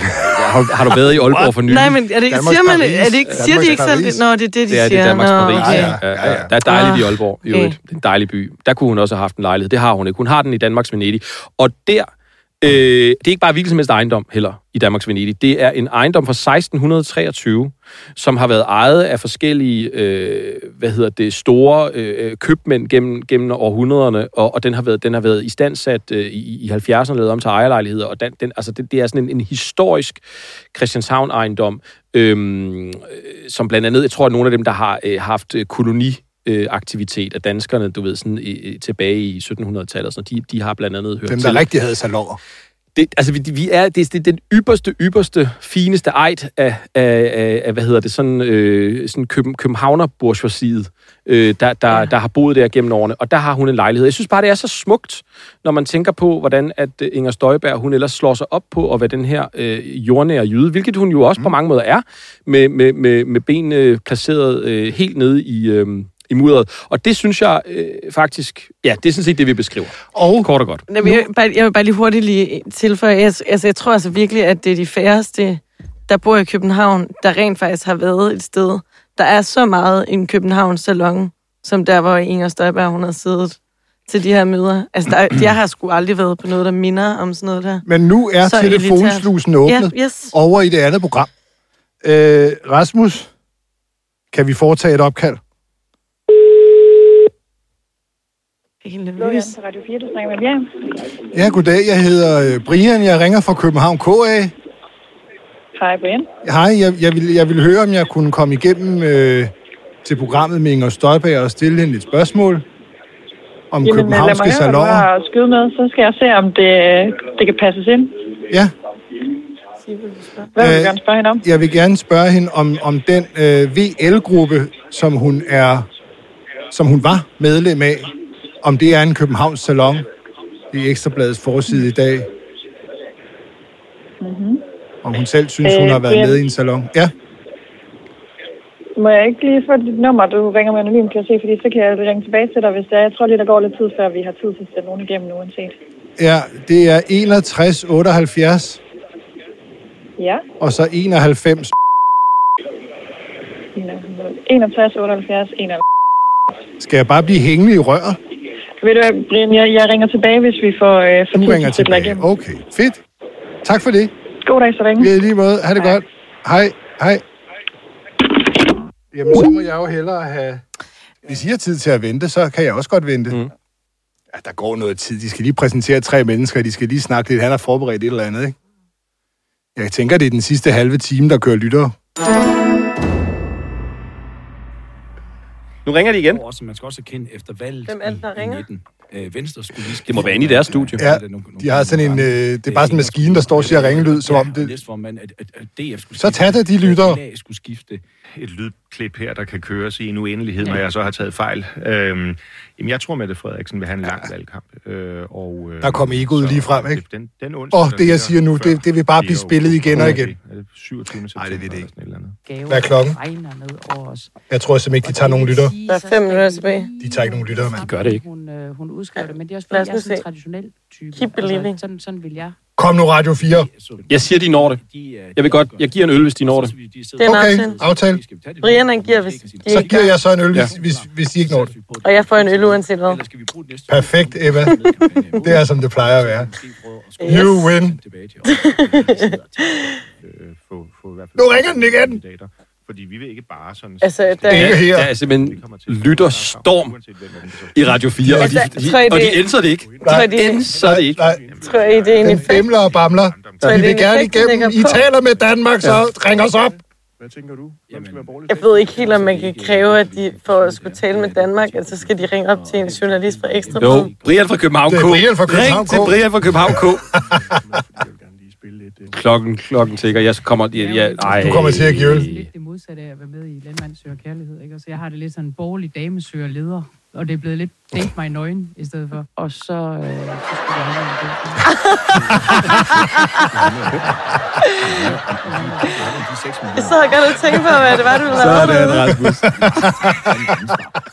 [0.55, 1.75] Har, har du været i Aalborg for nylig?
[1.75, 4.19] Nej, men er det, siger, man, er det ikke, siger de ikke selv?
[4.19, 4.89] Nå, det er det, de det er, siger.
[4.89, 5.59] Det er Danmarks Paris.
[5.59, 5.73] Okay.
[5.73, 6.37] Ja, ja, ja.
[6.49, 7.39] Der er dejligt ah, i Aalborg.
[7.47, 7.63] Okay.
[7.63, 8.51] Det er en dejlig by.
[8.65, 9.69] Der kunne hun også have haft en lejlighed.
[9.69, 10.17] Det har hun ikke.
[10.17, 11.21] Hun har den i Danmarks Venedig.
[11.57, 12.03] Og der
[12.65, 15.41] Øh, øh, det er ikke bare hvilken som helst ejendom heller i Danmarks Venedig.
[15.41, 17.71] Det er en ejendom fra 1623,
[18.15, 23.51] som har været ejet af forskellige, øh, hvad hedder det, store øh, købmænd gennem, gennem
[23.51, 27.29] århundrederne, og, og den har været den har været istandsat øh, i, i 70'erne lavet
[27.29, 30.19] om til ejerlejligheder, og den, den, altså det, det er sådan en, en historisk
[30.77, 31.81] Christianshavn-ejendom,
[32.13, 32.93] øhm, øh,
[33.49, 36.67] som blandt andet, jeg tror, at nogle af dem, der har øh, haft koloni øh,
[36.69, 40.97] aktivitet af danskerne, du ved, sådan i, tilbage i 1700-tallet, så de, de har blandt
[40.97, 41.57] andet hørt Dem, der til.
[41.57, 42.41] rigtig havde salonger.
[42.95, 47.31] Det, altså, vi, vi er, det, det er den ypperste, ypperste, fineste ejt af, af,
[47.35, 50.89] af, af hvad hedder det, sådan, øh, sådan Køben, Københavner-bourgeoisiet,
[51.25, 52.05] øh, der, der, ja.
[52.05, 54.05] der har boet der gennem årene, og der har hun en lejlighed.
[54.05, 55.21] Jeg synes bare, det er så smukt,
[55.63, 58.93] når man tænker på, hvordan at øh, Inger Støjberg, hun ellers slår sig op på
[58.93, 61.43] at være den her øh, jordnære jyde, hvilket hun jo også mm.
[61.43, 62.01] på mange måder er,
[62.47, 65.69] med, med, med, med benene placeret øh, helt nede i...
[65.69, 65.87] Øh,
[66.29, 66.69] i mudderet.
[66.89, 69.87] Og det synes jeg øh, faktisk, ja, det er sådan set det, vi beskriver.
[70.13, 70.81] Og kort og godt.
[70.93, 74.09] Jeg vil, bare, jeg vil bare lige hurtigt lige tilføje, jeg, altså, jeg tror altså
[74.09, 75.59] virkelig, at det er de færreste,
[76.09, 78.79] der bor i København, der rent faktisk har været et sted.
[79.17, 81.31] Der er så meget en Københavns salon,
[81.63, 83.57] som der, hvor Inger Støjberg, hun har siddet
[84.09, 84.83] til de her møder.
[84.93, 87.79] Altså, der, jeg har sgu aldrig været på noget, der minder om sådan noget der.
[87.85, 90.29] Men nu er så telefonslusen åbnet ja, yes.
[90.33, 91.27] over i det andet program.
[92.05, 93.29] Øh, Rasmus,
[94.33, 95.37] kan vi foretage et opkald?
[98.89, 99.59] Helt nervøs.
[99.65, 100.65] Radio 4, du snakker med.
[101.37, 101.79] Ja, goddag.
[101.91, 103.03] Jeg hedder øh, Brian.
[103.03, 104.37] Jeg ringer fra København KA.
[105.81, 106.23] Hej, Brian.
[106.57, 109.43] Hej, jeg, jeg, vil, jeg vil høre, om jeg kunne komme igennem øh,
[110.07, 112.55] til programmet med Inger Støjberg og stille hende et spørsmål
[113.71, 114.79] om Jamen, københavnske salonger.
[114.79, 116.71] Jamen, lad mig høre, skyde med, så skal jeg se, om det,
[117.37, 118.09] det kan passes ind.
[118.53, 118.65] Ja.
[120.53, 121.41] Hvad vil du øh, gerne spørge hende om?
[121.47, 125.81] Jeg vil gerne spørge hende om, om den øh, VL-gruppe, som hun er,
[126.71, 127.97] som hun var medlem af,
[128.67, 129.95] om det er en Københavns Salon
[130.73, 132.15] i Ekstrabladets forside i dag.
[134.21, 134.55] Mm-hmm.
[135.03, 136.83] Om hun selv synes, øh, hun har været med i en salon.
[136.95, 137.07] Ja.
[138.97, 141.55] Må jeg ikke lige få dit nummer, du ringer med anonym, kan jeg se, fordi
[141.63, 143.01] så kan jeg ringe tilbage til dig, hvis det er.
[143.01, 145.01] Jeg tror lige, der går lidt tid, før vi har tid til at sætte nogen
[145.01, 145.71] igennem nu, uanset.
[146.27, 148.81] Ja, det er 61 78.
[150.19, 150.37] Ja.
[150.59, 151.71] Og så 91.
[154.47, 155.81] 61 78 91.
[156.79, 158.15] Skal jeg bare blive hængende i røret?
[158.85, 161.69] Ved du hvad, Brian, jeg, jeg ringer tilbage, hvis vi får, øh, får du ringer
[161.69, 162.01] tilbage.
[162.01, 162.23] Igennem.
[162.23, 162.95] Okay, fedt.
[163.63, 164.09] Tak for det.
[164.45, 165.09] God dag, så længe.
[165.09, 165.57] Ja, lige måde.
[165.63, 165.93] Ha' det Hej.
[165.93, 166.05] godt.
[166.47, 166.65] Hej.
[167.01, 167.19] Hej.
[169.15, 170.59] Jamen, så må jeg jo hellere have...
[171.27, 173.29] Hvis I har tid til at vente, så kan jeg også godt vente.
[173.35, 173.49] Mm.
[174.33, 175.19] Ja, der går noget tid.
[175.19, 177.41] De skal lige præsentere tre mennesker, de skal lige snakke lidt.
[177.41, 178.59] Han har forberedt et eller andet, ikke?
[179.77, 181.91] Jeg tænker, det er den sidste halve time, der kører lyttere.
[185.85, 186.39] Nu ringer de igen.
[186.39, 188.57] Også, man skal også erkende efter valget Hvem er det, der i, ringer?
[188.57, 188.81] i 19.
[189.13, 190.97] Øh, Venstre skulle lige Det må være inde i deres studie.
[191.01, 191.17] Ja,
[191.61, 193.87] de har sådan en, øh, det er bare sådan en maskine, der står og siger
[193.87, 194.71] ringelyd, som om det...
[194.71, 197.29] At, at, at DF skulle Så tag det, de lytter.
[197.35, 197.99] Skulle skifte.
[198.37, 198.49] et
[198.99, 201.65] lydklip her, der kan køres i en uendelighed, når jeg så har taget fejl.
[201.85, 202.35] Øhm,
[202.79, 204.35] jamen, jeg tror, Mette Frederiksen vil have en lang ja.
[204.35, 204.65] valgkamp.
[204.85, 207.03] Øh, og, øh, Der kom egoet lige frem, ikke?
[207.11, 209.73] Den, den onsdag, Åh, der det jeg siger nu, det, det vil bare blive spillet
[209.73, 210.29] igen og igen.
[210.51, 211.29] Er det 27.
[211.29, 211.39] september?
[211.39, 211.89] Nej, det ved det ikke.
[211.97, 212.67] eller andet?
[212.67, 213.17] Hvad er klokken?
[213.17, 214.31] regner ned over os.
[214.51, 215.69] Jeg tror simpelthen ikke, de tager nogen lytter.
[215.87, 216.89] Der er fem minutter tilbage.
[217.03, 217.81] De tager ikke nogen lyttere, mand.
[217.81, 218.27] De gør det ikke.
[218.27, 220.71] Hun, øh, hun udskrev det, men det er også fordi, jeg er sådan en traditionel
[220.91, 221.11] type.
[221.17, 221.79] Keep believing.
[221.79, 222.51] sådan, sådan vil jeg.
[222.77, 223.67] Kom nu, Radio 4.
[224.09, 224.79] Jeg siger, de når det.
[225.35, 226.73] Jeg vil godt, jeg giver en øl, hvis de når det.
[226.93, 227.75] Det er en Okay, aftale.
[227.79, 228.19] aftale.
[228.61, 230.79] Brian, han giver, hvis de Så giver jeg så en øl, hvis, Ja.
[230.79, 231.75] hvis, hvis de ikke når det.
[232.03, 233.17] Og jeg får en øl uanset hvad.
[233.89, 234.65] Perfekt, Eva.
[235.45, 236.47] Det er, som det plejer at være.
[237.21, 237.83] You win.
[241.37, 242.23] Nu ringer den igen.
[242.85, 243.99] Fordi vi vil ikke bare sådan...
[244.01, 244.95] Altså, der- er ikke her.
[244.97, 246.95] Der er simpelthen lytterstorm
[247.75, 249.83] i Radio 4, og Altså, de, I, de, og det- de ændrer det ikke.
[249.83, 251.19] Det er, Ændrer det ikke.
[251.19, 252.49] Nej, tror jeg, det er en effekt.
[252.49, 253.31] bimler og bamler.
[253.75, 254.69] Vi vil gerne igennem.
[254.69, 256.73] I taler med Danmark, så ring os op.
[257.19, 257.71] Hvad tænker du?
[258.25, 258.49] Borgerlig?
[258.49, 261.29] Jeg ved ikke helt, om man kan kræve, at de for at skulle tale med
[261.29, 264.15] Danmark, at så skal de ringe op til en journalist fra Ekstra Jo, Bladet.
[264.23, 264.95] Brian fra København K.
[264.95, 266.05] Det er Brian fra København Ring til K.
[266.05, 266.83] Brian fra København K.
[268.65, 268.93] spille lidt...
[269.01, 270.21] øh, Klokken, klokken tigger.
[270.21, 270.69] Jeg kommer...
[270.73, 271.41] Ja, ja, ej.
[271.41, 272.21] Du kommer til at give øl.
[272.21, 274.61] Lidt det modsatte af at være med i Landmand søger kærlighed.
[274.61, 274.79] Ikke?
[274.79, 276.81] Så jeg har det lidt sådan borgerlig dame søger leder.
[277.13, 279.25] Og det er blevet lidt date mig nøgen i stedet for.
[279.35, 281.09] Og så, øh, så skulle jeg have en
[286.75, 288.39] Jeg godt og tænkte på, hvad det var, du lavede.
[288.43, 289.37] Sådan, Rasmus.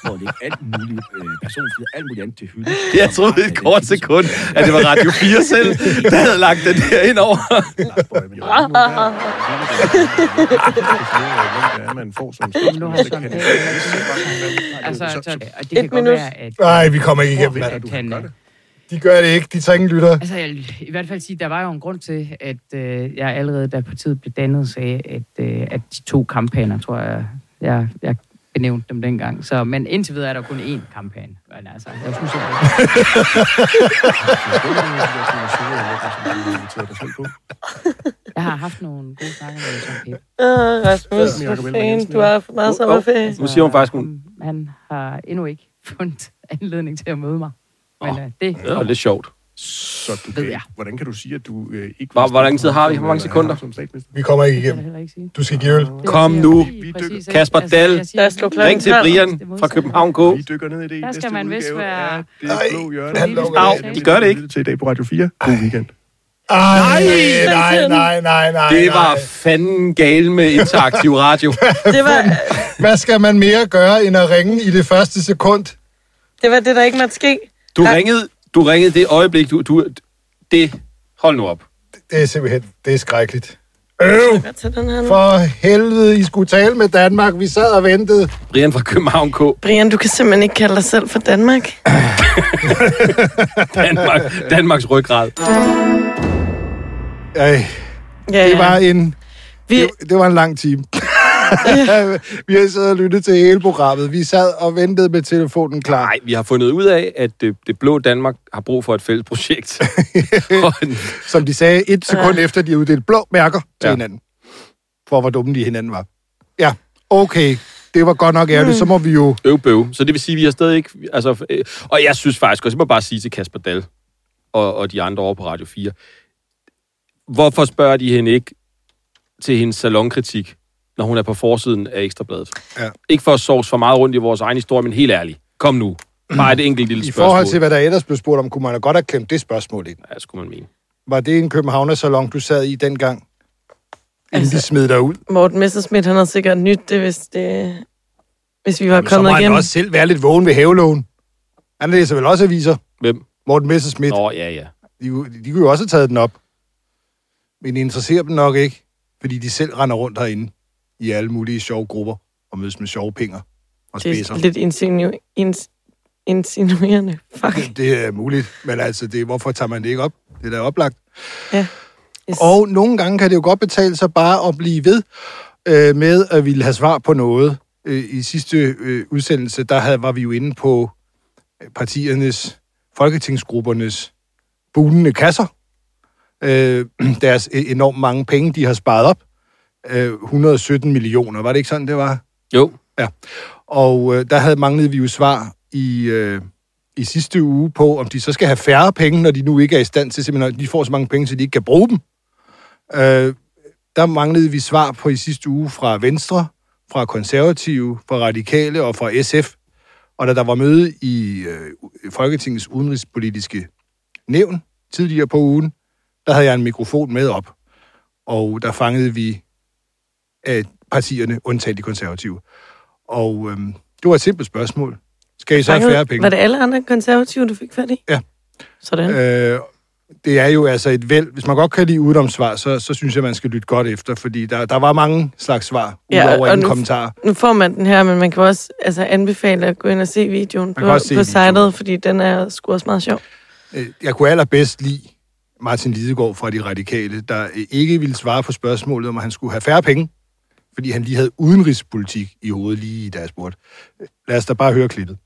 [0.04, 2.70] At lægge alt muligt øh, personligt, alt muligt andet til hylde.
[2.94, 5.68] Jeg troede et kort sekund, at det var Radio 4 selv,
[6.10, 7.36] der havde lagt den der ind over.
[11.94, 13.40] man får som har Pape
[14.84, 16.18] Altså, så, og det Et kan godt minut.
[16.18, 17.72] være, at, Nej, vi kommer ikke igennem, mand.
[17.72, 18.12] at han,
[18.90, 19.46] De gør det ikke.
[19.52, 20.10] De tager ingen lytter.
[20.10, 20.48] Altså, jeg
[20.80, 23.80] i hvert fald sige, der var jo en grund til, at øh, jeg allerede, da
[23.80, 27.26] partiet blev dannet, sagde, at, øh, at de to kampagner, tror jeg,
[27.60, 28.16] jeg, jeg
[28.54, 29.44] benævnte dem dengang.
[29.44, 31.36] Så, men indtil videre er der kun én kampagne.
[31.48, 32.46] Men altså, jeg synes ikke,
[38.36, 40.18] jeg har haft nogle gode snakker med Søren Pape.
[40.38, 43.34] Åh, Rasmus, hvor fanden, du har for meget sommerferie.
[43.40, 44.22] Nu siger hun faktisk, hun...
[44.42, 46.30] Han har endnu ikke fundet
[46.62, 47.50] anledning til at møde mig.
[48.02, 49.28] Men øh, det Det er lidt sjovt.
[49.56, 50.60] Så du Ved kan, jeg.
[50.74, 52.12] hvordan kan du sige, at du øh, ikke...
[52.12, 52.96] Hvor- hvor lang tid har vi?
[52.96, 53.56] Hvor mange sekunder?
[53.56, 54.12] Som statsminister?
[54.14, 55.28] Vi kommer ikke igennem.
[55.28, 55.80] Du skal give øl.
[55.86, 56.66] Det Kom nu.
[57.30, 57.76] Kasper Altså,
[58.16, 58.32] Dahl.
[58.38, 58.94] klokken Ring til.
[59.02, 59.68] Brian fra.
[59.68, 60.18] København K.
[60.18, 61.02] Vi dykker ned i det.
[61.02, 63.94] Der skal man vist være- Det blå hjørne.
[63.94, 64.48] de gør det ikke.
[64.48, 65.30] Til i dag på Radio 4.
[65.38, 65.86] God weekend.
[66.50, 67.02] Ej,
[67.46, 68.68] nej, nej, nej, nej.
[68.68, 71.50] Det var fanden gale med interaktiv radio.
[71.84, 72.36] Det var,
[72.80, 75.64] Hvad skal man mere gøre, end at ringe i det første sekund?
[76.42, 77.38] Det var det, der ikke måtte ske.
[77.76, 79.62] Du ringede, du ringede det øjeblik, du...
[79.62, 79.84] du
[80.50, 80.72] det...
[81.22, 81.62] Hold nu op.
[82.10, 83.58] Det er simpelthen, det er skrækkeligt.
[84.02, 84.40] Øv!
[85.08, 87.32] For helvede, I skulle tale med Danmark.
[87.36, 88.28] Vi sad og ventede.
[88.50, 89.38] Brian fra København K.
[89.60, 91.62] Brian, du kan simpelthen ikke kalde dig selv for Danmark.
[93.74, 95.30] Danmark, Danmarks ryggrad.
[97.34, 97.66] Ej,
[98.32, 99.14] Ja, det var en,
[99.68, 100.84] Vi, det, det var en lang time.
[102.48, 104.12] vi har siddet og lyttet til hele programmet.
[104.12, 106.04] Vi sad og ventede med telefonen klar.
[106.04, 109.02] Nej, vi har fundet ud af, at det, det blå Danmark har brug for et
[109.02, 109.80] fælles projekt.
[111.32, 113.88] Som de sagde et sekund efter, de havde uddelt blå mærker til Ja.
[113.88, 113.94] ja.
[113.94, 114.20] hinanden.
[115.08, 116.06] For hvor dumme de hinanden var.
[116.58, 116.74] Ja,
[117.10, 117.56] okay.
[117.94, 118.76] Det var godt nok ærligt.
[118.76, 119.36] Så må vi jo...
[119.44, 119.86] Øv bøv.
[119.92, 120.90] Så det vil sige, at vi har stadig ikke...
[121.12, 123.84] Altså, øh, og jeg synes faktisk også, jeg må bare sige til Kasper Dahl
[124.52, 125.90] og, og de andre over på Radio 4,
[127.28, 128.54] hvorfor spørger de hende ikke
[129.42, 130.54] til hendes salonkritik,
[130.98, 132.50] når hun er på forsiden af Ekstrabladet?
[132.78, 132.90] Ja.
[133.08, 135.40] Ikke for at sovs for meget rundt i vores egen historie, men helt ærligt.
[135.58, 135.96] Kom nu.
[136.36, 137.26] Bare et enkelt lille I spørgsmål.
[137.26, 139.40] forhold til, hvad der ellers blev spurgt om, kunne man da godt have klemt det
[139.40, 139.98] spørgsmål ind.
[140.14, 140.66] Ja, skulle man mene.
[141.08, 143.16] Var det en Københavner-salon, du sad i dengang?
[144.32, 145.14] Inden Altså- de smed dig ud?
[145.30, 147.76] Morten Messerschmidt, han havde sikkert nyt det, hvis, det,
[148.64, 149.56] hvis vi var Jamen, så kommet må han igennem.
[149.56, 151.06] også selv være lidt vågen ved havelån.
[151.80, 152.76] Han læser vel også aviser.
[153.00, 153.22] Hvem?
[153.46, 154.10] Morten Messerschmidt.
[154.14, 154.66] Nå, ja, ja.
[155.02, 156.32] De, kunne- de kunne jo også have taget den op.
[157.62, 158.84] Men interesserer dem nok ikke,
[159.20, 160.52] fordi de selv render rundt herinde
[161.00, 162.14] i alle mulige sjove grupper
[162.52, 163.40] og mødes med sjove pinger
[163.92, 164.34] og Det spidser.
[164.34, 167.18] er lidt insinu- ins- insinuerende.
[167.36, 167.76] Fuck.
[167.76, 170.12] Det er muligt, men altså, det, hvorfor tager man det ikke op?
[170.40, 170.96] Det er da oplagt.
[171.54, 171.68] Yes.
[172.40, 175.02] Og nogle gange kan det jo godt betale sig bare at blive ved
[175.68, 177.58] øh, med at ville have svar på noget.
[177.86, 180.90] Øh, I sidste øh, udsendelse, der havde, var vi jo inde på
[181.62, 182.60] øh, partiernes
[182.96, 184.12] folketingsgruppernes
[184.74, 185.46] bunende kasser.
[186.44, 186.86] Øh,
[187.20, 189.18] deres e- enormt mange penge, de har sparet op.
[189.90, 192.24] Øh, 117 millioner, var det ikke sådan, det var?
[192.54, 192.72] Jo.
[192.98, 193.08] Ja.
[193.66, 196.40] Og øh, der havde manglet vi jo svar i, øh,
[196.96, 199.76] i sidste uge på, om de så skal have færre penge, når de nu ikke
[199.76, 201.88] er i stand til, simpelthen, de får så mange penge, så de ikke kan bruge
[201.88, 201.98] dem.
[202.94, 203.34] Øh,
[203.96, 206.46] der manglede vi svar på i sidste uge fra Venstre,
[206.92, 209.54] fra Konservative, fra Radikale og fra SF.
[210.18, 211.70] Og da der var møde i øh,
[212.10, 213.66] Folketingets udenrigspolitiske
[214.28, 215.72] nævn tidligere på ugen,
[216.26, 217.52] der havde jeg en mikrofon med op,
[218.26, 219.42] og der fangede vi
[220.44, 222.40] af partierne, undtaget de konservative.
[223.08, 224.98] Og øhm, det var et simpelt spørgsmål.
[225.38, 226.22] Skal I så have færre penge?
[226.22, 228.04] Var det alle andre konservative, du fik fat i?
[228.10, 228.20] Ja.
[228.80, 229.10] Sådan.
[229.10, 229.60] Øh,
[230.24, 231.32] det er jo altså et væld.
[231.32, 234.14] Hvis man godt kan lide udomsvar, så, så synes jeg, man skal lytte godt efter,
[234.14, 237.14] fordi der, der var mange slags svar, ja, udover ingen kommentar.
[237.24, 240.08] Nu får man den her, men man kan også altså, anbefale at gå ind og
[240.08, 243.20] se videoen på, på sitet, fordi den er sgu også meget sjov.
[243.74, 245.00] Øh, jeg kunne allerbedst lide
[245.60, 249.60] Martin Lidegaard fra De Radikale, der ikke ville svare på spørgsmålet, om han skulle have
[249.60, 250.08] færre penge,
[250.74, 253.58] fordi han lige havde udenrigspolitik i hovedet lige i deres spurgte.
[254.28, 255.16] Lad os da bare høre klippet.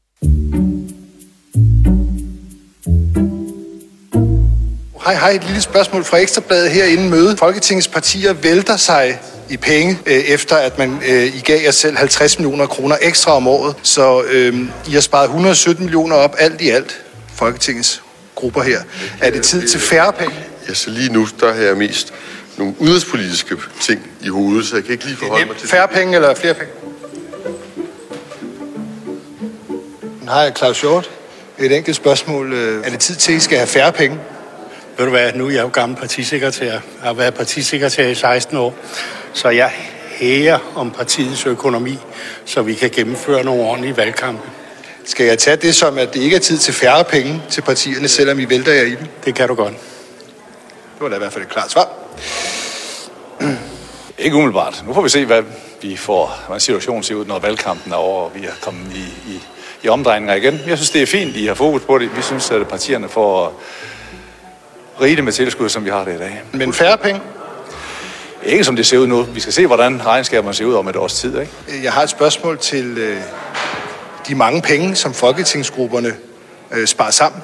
[5.05, 5.31] Hej, hej.
[5.31, 7.37] Et lille spørgsmål fra Ekstrabladet her inden møde.
[7.37, 9.19] Folketingets partier vælter sig
[9.51, 13.33] i penge, øh, efter at man øh, I gav jer selv 50 millioner kroner ekstra
[13.33, 13.75] om året.
[13.83, 14.55] Så øh,
[14.89, 17.05] I har sparet 117 millioner op alt i alt,
[17.35, 18.03] Folketingets
[18.35, 18.81] grupper her.
[19.21, 20.35] Er det tid til færre penge?
[20.69, 22.13] Ja, så lige nu, der har jeg mest
[22.59, 26.15] nogle udenrigspolitiske ting i hovedet, så jeg kan ikke lige forholde mig til Færre penge
[26.15, 26.73] eller flere penge?
[30.25, 31.11] Hej, Claus Hjort.
[31.59, 32.53] Et enkelt spørgsmål.
[32.53, 34.19] Er det tid til, at I skal have færre penge?
[34.99, 36.71] Ved du hvad, nu er jeg jo gammel partisekretær.
[36.73, 38.75] Jeg har været partisekretær i 16 år.
[39.33, 39.73] Så jeg
[40.11, 41.99] hæger om partiets økonomi,
[42.45, 44.43] så vi kan gennemføre nogle ordentlige valgkampe.
[45.05, 48.09] Skal jeg tage det som, at det ikke er tid til færre penge til partierne,
[48.09, 49.07] selvom I vælter jer i dem?
[49.25, 49.75] Det kan du godt.
[50.97, 51.89] Det var da i hvert fald et klart svar.
[54.19, 54.85] Ikke umiddelbart.
[54.87, 55.43] Nu får vi se, hvad
[55.83, 59.33] vi får, hvordan situationen ser ud, når valgkampen er over, og vi er kommet i,
[59.33, 59.43] i,
[59.83, 60.61] i omdrejninger igen.
[60.67, 62.17] Jeg synes, det er fint, I har fokus på det.
[62.17, 63.61] Vi synes, at partierne får
[65.01, 66.43] rige med tilskud, som vi har det i dag.
[66.53, 67.21] Men færre penge?
[68.43, 69.23] Ikke som det ser ud nu.
[69.23, 71.41] Vi skal se, hvordan regnskaberne ser ud om et års tid.
[71.41, 71.53] Ikke?
[71.83, 73.21] Jeg har et spørgsmål til øh,
[74.29, 76.15] de mange penge, som folketingsgrupperne
[76.71, 77.43] øh, sparer sammen.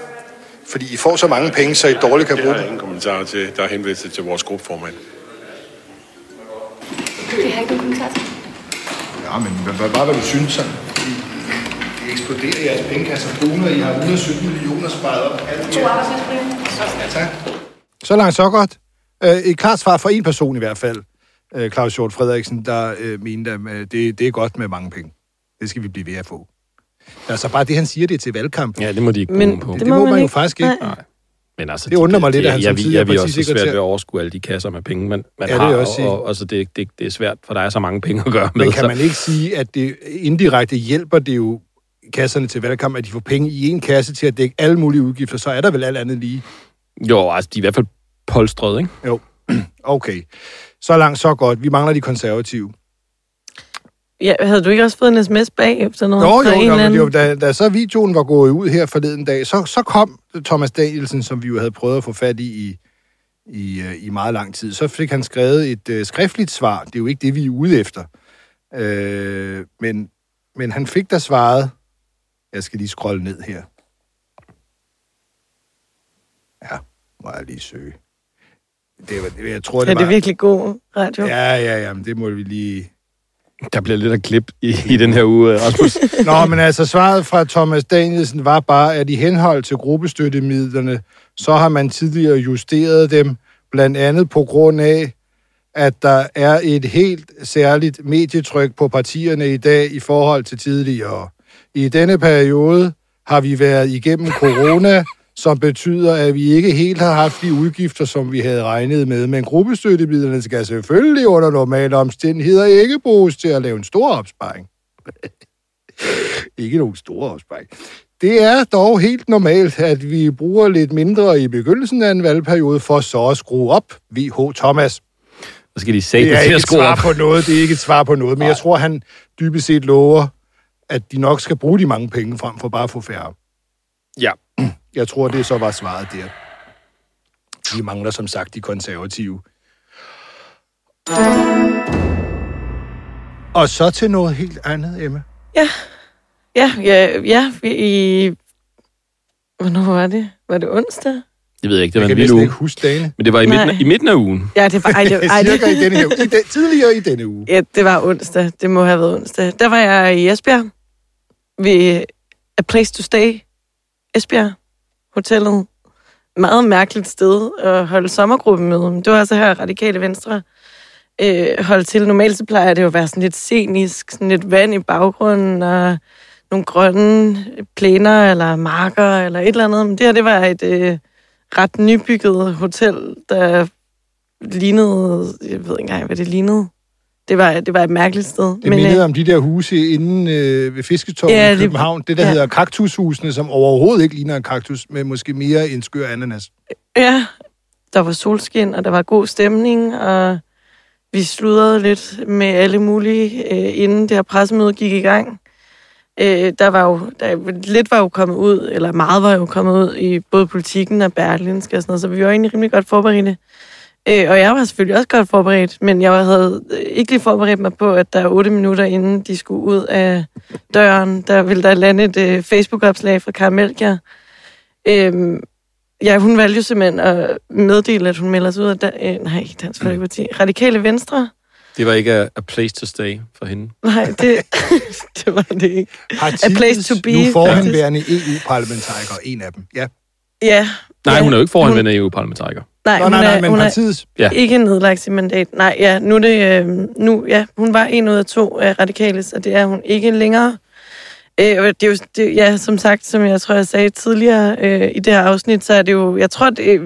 [0.67, 3.25] Fordi I får så mange penge, så I dårligt kan bruge Det har ingen kommentarer
[3.25, 3.57] til.
[3.57, 4.95] Der er henvendelse til vores gruppeformand.
[7.37, 8.23] Det har ikke nogen kommentar til.
[9.25, 10.73] Ja, men hvad, hvad, hvad, du synes sådan?
[12.07, 15.49] I eksploderer jeres pengekasser kroner, I har 117 millioner sparet op.
[15.49, 16.45] Alt To arbejdsløsbreve.
[17.01, 17.29] Ja, tak.
[18.05, 18.79] Så langt, så godt.
[19.25, 21.03] Øh, et klart svar fra en person i hvert fald.
[21.55, 24.91] Øh, Claus Hjort Frederiksen, der øh, mente, at øh, det, det er godt med mange
[24.91, 25.13] penge.
[25.61, 26.47] Det skal vi blive ved at få.
[27.29, 28.81] Altså bare det, han siger, det til valgkamp.
[28.81, 29.73] Ja, det må de ikke Men bruge på.
[29.73, 30.77] det, det må man, man jo faktisk ikke.
[30.81, 30.95] Nej.
[31.59, 33.43] Men altså, Det undrer mig lidt, at han jeg, som jeg, tidligere jeg, jeg, også
[33.43, 36.03] svært ved at overskue alle de kasser med penge, man, man Ja, det har, også
[36.03, 38.33] og, og altså, det, det, det er svært, for der er så mange penge at
[38.33, 38.65] gøre med.
[38.65, 41.61] Men kan så- man ikke sige, at det indirekte hjælper det jo
[42.13, 45.03] kasserne til valgkamp, at de får penge i en kasse til at dække alle mulige
[45.03, 46.43] udgifter, så er der vel alt andet lige.
[47.09, 47.87] Jo, altså, de er i hvert fald
[48.27, 48.91] polstret, ikke?
[49.07, 49.21] Jo,
[49.85, 50.23] okay.
[50.81, 51.63] Så langt, så godt.
[51.63, 52.73] Vi mangler de konservative.
[54.23, 56.25] Ja, havde du ikke også fået en sms bagefter noget?
[56.25, 57.01] Jo, jo, en jo anden?
[57.01, 60.71] var, da, da så videoen var gået ud her forleden dag, så, så kom Thomas
[60.71, 62.79] Danielsen, som vi jo havde prøvet at få fat i i,
[63.47, 64.73] i, øh, i meget lang tid.
[64.73, 66.85] Så fik han skrevet et øh, skriftligt svar.
[66.85, 68.05] Det er jo ikke det, vi er ude efter.
[68.75, 70.11] Øh, men,
[70.57, 71.71] men han fik da svaret.
[72.53, 73.63] Jeg skal lige scrolle ned her.
[76.63, 76.79] Ja,
[77.25, 77.95] må jeg lige søge.
[79.09, 80.13] Det var, jeg tror, det Er det var...
[80.13, 81.25] virkelig god radio?
[81.25, 82.92] Ja, ja, ja, men det må vi lige...
[83.73, 85.99] Der bliver lidt af klip i, i den her uge, Rasmus.
[86.27, 91.01] Nå, men altså svaret fra Thomas Danielsen var bare, at i henhold til gruppestøttemidlerne,
[91.37, 93.37] så har man tidligere justeret dem,
[93.73, 95.13] blandt andet på grund af,
[95.75, 101.29] at der er et helt særligt medietryk på partierne i dag i forhold til tidligere.
[101.75, 102.93] I denne periode
[103.27, 105.05] har vi været igennem corona,
[105.43, 109.27] som betyder, at vi ikke helt har haft de udgifter, som vi havde regnet med.
[109.27, 114.67] Men gruppestøttemidlerne skal selvfølgelig under normale omstændigheder ikke bruges til at lave en stor opsparing.
[116.59, 117.69] ikke nogen store opsparing.
[118.21, 122.81] Det er dog helt normalt, at vi bruger lidt mindre i begyndelsen af en valgperiode
[122.81, 123.85] for så at skrue op.
[124.11, 124.93] VH Thomas.
[124.93, 126.99] Så skal de sætte Det er til ikke et svar op.
[126.99, 129.03] på noget, det er ikke et svar på noget, men jeg tror, han
[129.41, 130.27] dybest set lover,
[130.91, 133.33] at de nok skal bruge de mange penge frem for bare at få færre.
[134.21, 134.31] Ja.
[134.95, 136.25] Jeg tror, det så var svaret der.
[137.77, 139.41] Vi mangler som sagt de konservative.
[143.55, 145.23] Og så til noget helt andet, Emma.
[145.57, 145.69] Ja,
[146.57, 147.53] ja, ja, ja.
[147.63, 148.33] I
[149.61, 150.31] Hvornår var det?
[150.49, 151.13] Var det onsdag?
[151.63, 152.43] Det ved jeg ikke, det var Jeg en kan uge.
[152.43, 153.13] ikke huske dagene.
[153.19, 153.77] Men det var i midten, Nej.
[153.81, 154.51] i midten af ugen.
[154.57, 154.91] Ja, det var...
[154.91, 156.17] Ej, det, ej, Cirka i denne uge.
[156.25, 157.45] I den, tidligere i denne uge.
[157.49, 158.53] Ja, det var onsdag.
[158.61, 159.53] Det må have været onsdag.
[159.59, 160.71] Der var jeg i Esbjerg
[161.65, 162.05] ved
[162.59, 163.41] A Place to Stay.
[164.15, 164.53] Esbjerg
[165.15, 165.67] Hotellet.
[166.37, 169.03] Meget mærkeligt sted at holde sommergruppemøde.
[169.05, 170.43] Det var altså her Radikale Venstre
[171.23, 172.07] øh, holdt til.
[172.07, 175.63] Normalt så plejer det jo at være sådan lidt scenisk, sådan lidt vand i baggrunden,
[175.63, 175.99] og
[176.51, 177.47] nogle grønne
[177.77, 179.87] plæner eller marker eller et eller andet.
[179.87, 180.99] Men det her, det var et øh,
[181.59, 183.67] ret nybygget hotel, der
[184.41, 186.69] lignede, jeg ved ikke engang, hvad det lignede.
[187.33, 188.45] Det var, det var et mærkeligt sted.
[188.63, 192.03] Det mindede om de der huse inde øh, ved Fisketorvet Ja, i det- København.
[192.07, 192.29] Det, der ja.
[192.29, 192.33] ja.
[192.33, 196.51] hedder kaktushusene, som overhovedet ikke ligner en kaktus, men måske mere en skør ananas.
[196.97, 197.27] Ja,
[197.95, 200.39] der var solskin, og der var god stemning, og
[201.13, 205.41] vi sludrede lidt med alle mulige, øh, inden det her pressemøde gik i gang.
[206.21, 209.73] Øh, der var jo, der, lidt var jo kommet ud, eller meget var jo kommet
[209.73, 212.89] ud i både politikken og Berlinske og sådan noget, så vi var egentlig rimelig godt
[212.89, 213.37] forberedte.
[214.09, 217.61] Øh, og jeg var selvfølgelig også godt forberedt, men jeg havde øh, ikke lige forberedt
[217.61, 220.25] mig på, at der otte minutter inden de skulle ud af
[220.75, 223.99] døren, der ville der lande et øh, Facebook-opslag fra Melchior.
[224.89, 225.41] Øh,
[226.03, 229.25] ja, hun valgte jo simpelthen at meddele, at hun melder sig ud af da, øh,
[229.25, 230.27] nej, Dansk Folkeparti.
[230.41, 231.31] Radikale Venstre?
[231.77, 233.71] Det var ikke a, a place to stay for hende.
[233.85, 234.37] Nej, det,
[235.25, 235.93] det var det ikke.
[236.23, 237.13] A place to be.
[237.13, 239.65] nu forhenværende EU-parlamentariker, en af dem.
[239.75, 239.87] Ja.
[240.43, 240.69] Ja.
[241.07, 242.63] Nej, ja, hun er jo ikke foranvendt EU-parlamentariker.
[242.85, 244.31] Nej, Nå, hun nej, nej, er, men hun partiets- er Ja.
[244.31, 245.49] ikke nedlagt sit mandat.
[245.55, 246.67] Nej, ja, nu er det, øh,
[246.97, 250.11] nu, ja, hun var en ud af to af radikale, så det er hun ikke
[250.11, 250.59] længere.
[251.41, 254.57] Øh, og det er jo, det, ja, som sagt, som jeg tror, jeg sagde tidligere
[254.61, 256.81] øh, i det her afsnit, så er det jo, jeg tror, det,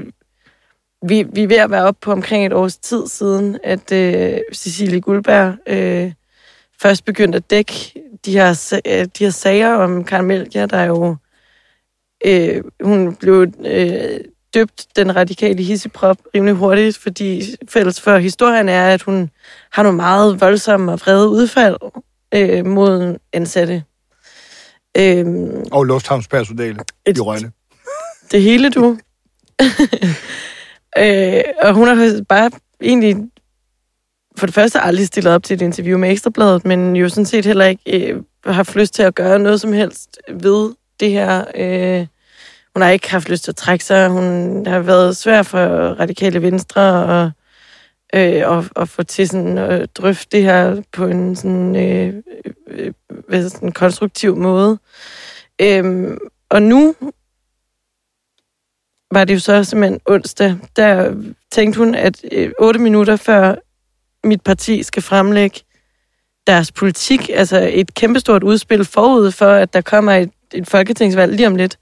[1.08, 4.38] vi, vi er ved at være oppe på omkring et års tid siden, at øh,
[4.54, 6.12] Cecilie Guldberg øh,
[6.82, 7.92] først begyndte at dække
[8.24, 11.16] de her, øh, de her sager om Karen Melchior, der er jo
[12.26, 14.20] øh, hun blev øh,
[14.56, 19.30] døbt den radikale hisseprop rimelig hurtigt, fordi fælles for historien er, at hun
[19.72, 21.76] har nogle meget voldsomme og vrede udfald
[22.34, 23.84] øh, mod ansatte.
[24.98, 25.26] Øh,
[25.72, 27.52] Og lufthavnspersonale i Rønne.
[28.32, 28.98] det hele, du.
[30.98, 33.16] øh, og hun har bare egentlig
[34.36, 37.46] for det første aldrig stillet op til et interview med Ekstrabladet, men jo sådan set
[37.46, 41.44] heller ikke øh, haft lyst til at gøre noget som helst ved det her.
[41.54, 42.06] Øh,
[42.76, 44.08] hun har ikke haft lyst til at trække sig.
[44.08, 45.58] Hun har været svær for
[46.00, 47.30] radikale venstre og,
[48.14, 52.14] øh, og, og få til sådan at drøfte det her på en sådan, øh,
[52.68, 52.92] øh,
[53.28, 54.78] hvad sådan konstruktiv måde.
[55.60, 56.16] Øh,
[56.48, 56.94] og nu
[59.12, 61.14] var det jo så simpelthen onsdag, der
[61.50, 63.54] tænkte hun, at øh, otte minutter før
[64.24, 65.60] mit parti skal fremlægge
[66.46, 71.46] deres politik, altså et kæmpestort udspil forud for, at der kommer et, et folketingsvalg lige
[71.46, 71.78] om lidt.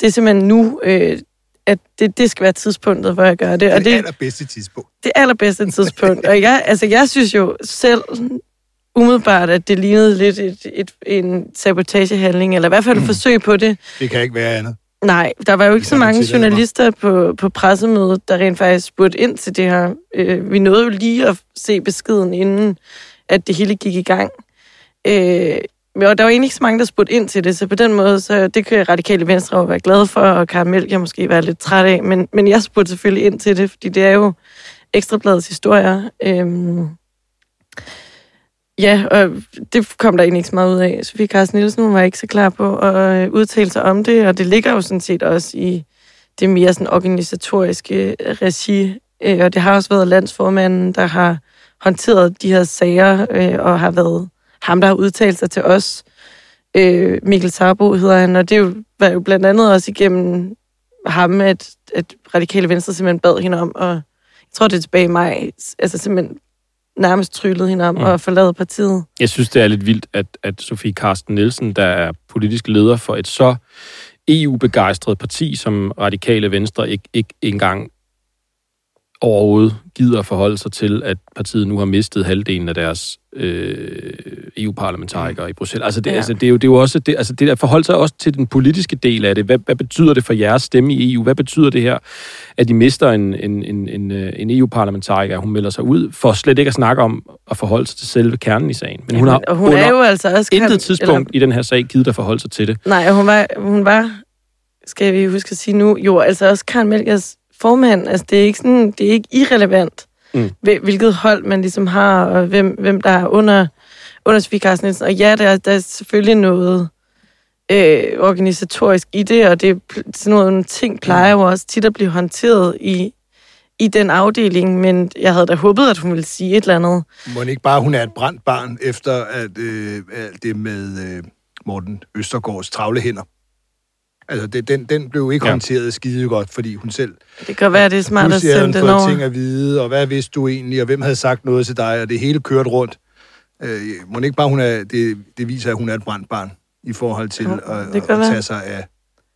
[0.00, 1.18] Det er simpelthen nu, øh,
[1.66, 3.60] at det, det skal være tidspunktet, hvor jeg gør det.
[3.60, 4.88] Det er Og det allerbedste tidspunkt.
[5.04, 6.26] det allerbedste tidspunkt.
[6.26, 8.02] Og jeg, altså, jeg synes jo selv
[8.96, 13.40] umiddelbart, at det lignede lidt et, et, en sabotagehandling, eller i hvert fald et forsøg
[13.40, 13.78] på det.
[13.98, 14.76] Det kan ikke være andet.
[15.04, 19.18] Nej, der var jo ikke så mange journalister på, på pressemødet, der rent faktisk spurgte
[19.18, 19.94] ind til det her.
[20.14, 22.78] Øh, vi nåede jo lige at se beskeden, inden
[23.28, 24.30] at det hele gik i gang.
[25.06, 25.58] Øh,
[25.98, 27.92] men der var egentlig ikke så mange, der spurgte ind til det, så på den
[27.92, 31.42] måde, så det kan Radikale Venstre jo være glad for, og Karen jeg måske være
[31.42, 34.32] lidt træt af, men, men jeg spurgte selvfølgelig ind til det, fordi det er jo
[34.92, 36.08] Ekstrabladets historier.
[36.22, 36.88] Øhm,
[38.78, 39.30] ja, og
[39.72, 41.00] det kom der egentlig ikke så meget ud af.
[41.02, 44.38] Sofie Carsten Nielsen var ikke så klar på at øh, udtale sig om det, og
[44.38, 45.84] det ligger jo sådan set også i
[46.40, 51.38] det mere sådan organisatoriske regi, øh, og det har også været landsformanden, der har
[51.80, 54.28] håndteret de her sager, øh, og har været
[54.62, 56.04] ham, der har udtalt sig til os.
[56.76, 60.56] Øh, Mikkel Sarbo hedder han, og det jo, var jo blandt andet også igennem
[61.06, 65.04] ham, at, at Radikale Venstre simpelthen bad hende om, og jeg tror, det er tilbage
[65.04, 66.38] i maj, altså simpelthen
[66.98, 68.04] nærmest tryllede hende om mm.
[68.04, 69.04] at forlade partiet.
[69.20, 72.96] Jeg synes, det er lidt vildt, at, at Sofie Karsten Nielsen, der er politisk leder
[72.96, 73.56] for et så
[74.28, 77.90] EU-begejstret parti, som Radikale Venstre ikke, ikke engang
[79.20, 84.12] overhovedet gider forholde sig til, at partiet nu har mistet halvdelen af deres øh,
[84.56, 85.84] EU-parlamentarikere i Bruxelles.
[85.84, 86.16] Altså, det, Ja.
[86.16, 88.14] altså, det, er jo, det er jo også det, altså, det der forholder sig også
[88.18, 89.44] til den politiske del af det.
[89.44, 91.22] Hvad, hvad betyder det for jeres stemme i EU?
[91.22, 91.98] Hvad betyder det her,
[92.56, 96.32] at de mister en, en, en, en, øh, en EU-parlamentariker, hun melder sig ud, for
[96.32, 99.00] slet ikke at snakke om at forholde sig til selve kernen i sagen.
[99.10, 100.50] Men hun har og hun er jo altså også...
[100.52, 102.76] intet tidspunkt i den her sag givet at forholde sig til det.
[102.86, 104.10] Nej, hun var, hun var,
[104.86, 108.08] skal vi huske at sige nu, jo, altså også Karen Melkers formand.
[108.08, 110.04] Altså, det er ikke, sådan, det er ikke irrelevant,
[110.34, 110.50] Mm.
[110.60, 113.66] hvil- hvilket hold man ligesom har, og hvem, hvem der er under,
[114.26, 115.04] under Sofie Carsten Nielsen.
[115.06, 116.88] Og ja, der, er- der er selvfølgelig noget
[117.72, 119.80] øh, organisatorisk i det, og det,
[120.14, 123.12] sådan nogle ting plejer jo også tit at blive håndteret i,
[123.78, 127.04] i den afdeling, men jeg havde da håbet, at hun ville sige et eller andet.
[127.34, 131.22] Må ikke bare, hun er et brændt barn, efter at øh, alt det med øh,
[131.66, 133.22] Morten Østergaards travle hænder?
[134.28, 135.50] Altså, det, den, den blev ikke ja.
[135.52, 137.14] håndteret skide godt, fordi hun selv...
[137.46, 139.08] Det kan være, det er smart at sende den over.
[139.08, 142.02] ting at vide, og hvad vidste du egentlig, og hvem havde sagt noget til dig,
[142.02, 142.98] og det hele kørt rundt.
[143.62, 146.52] Øh, må ikke bare, hun er, det, det viser, at hun er et brændt barn
[146.82, 148.86] i forhold til ja, at, at, at tage sig af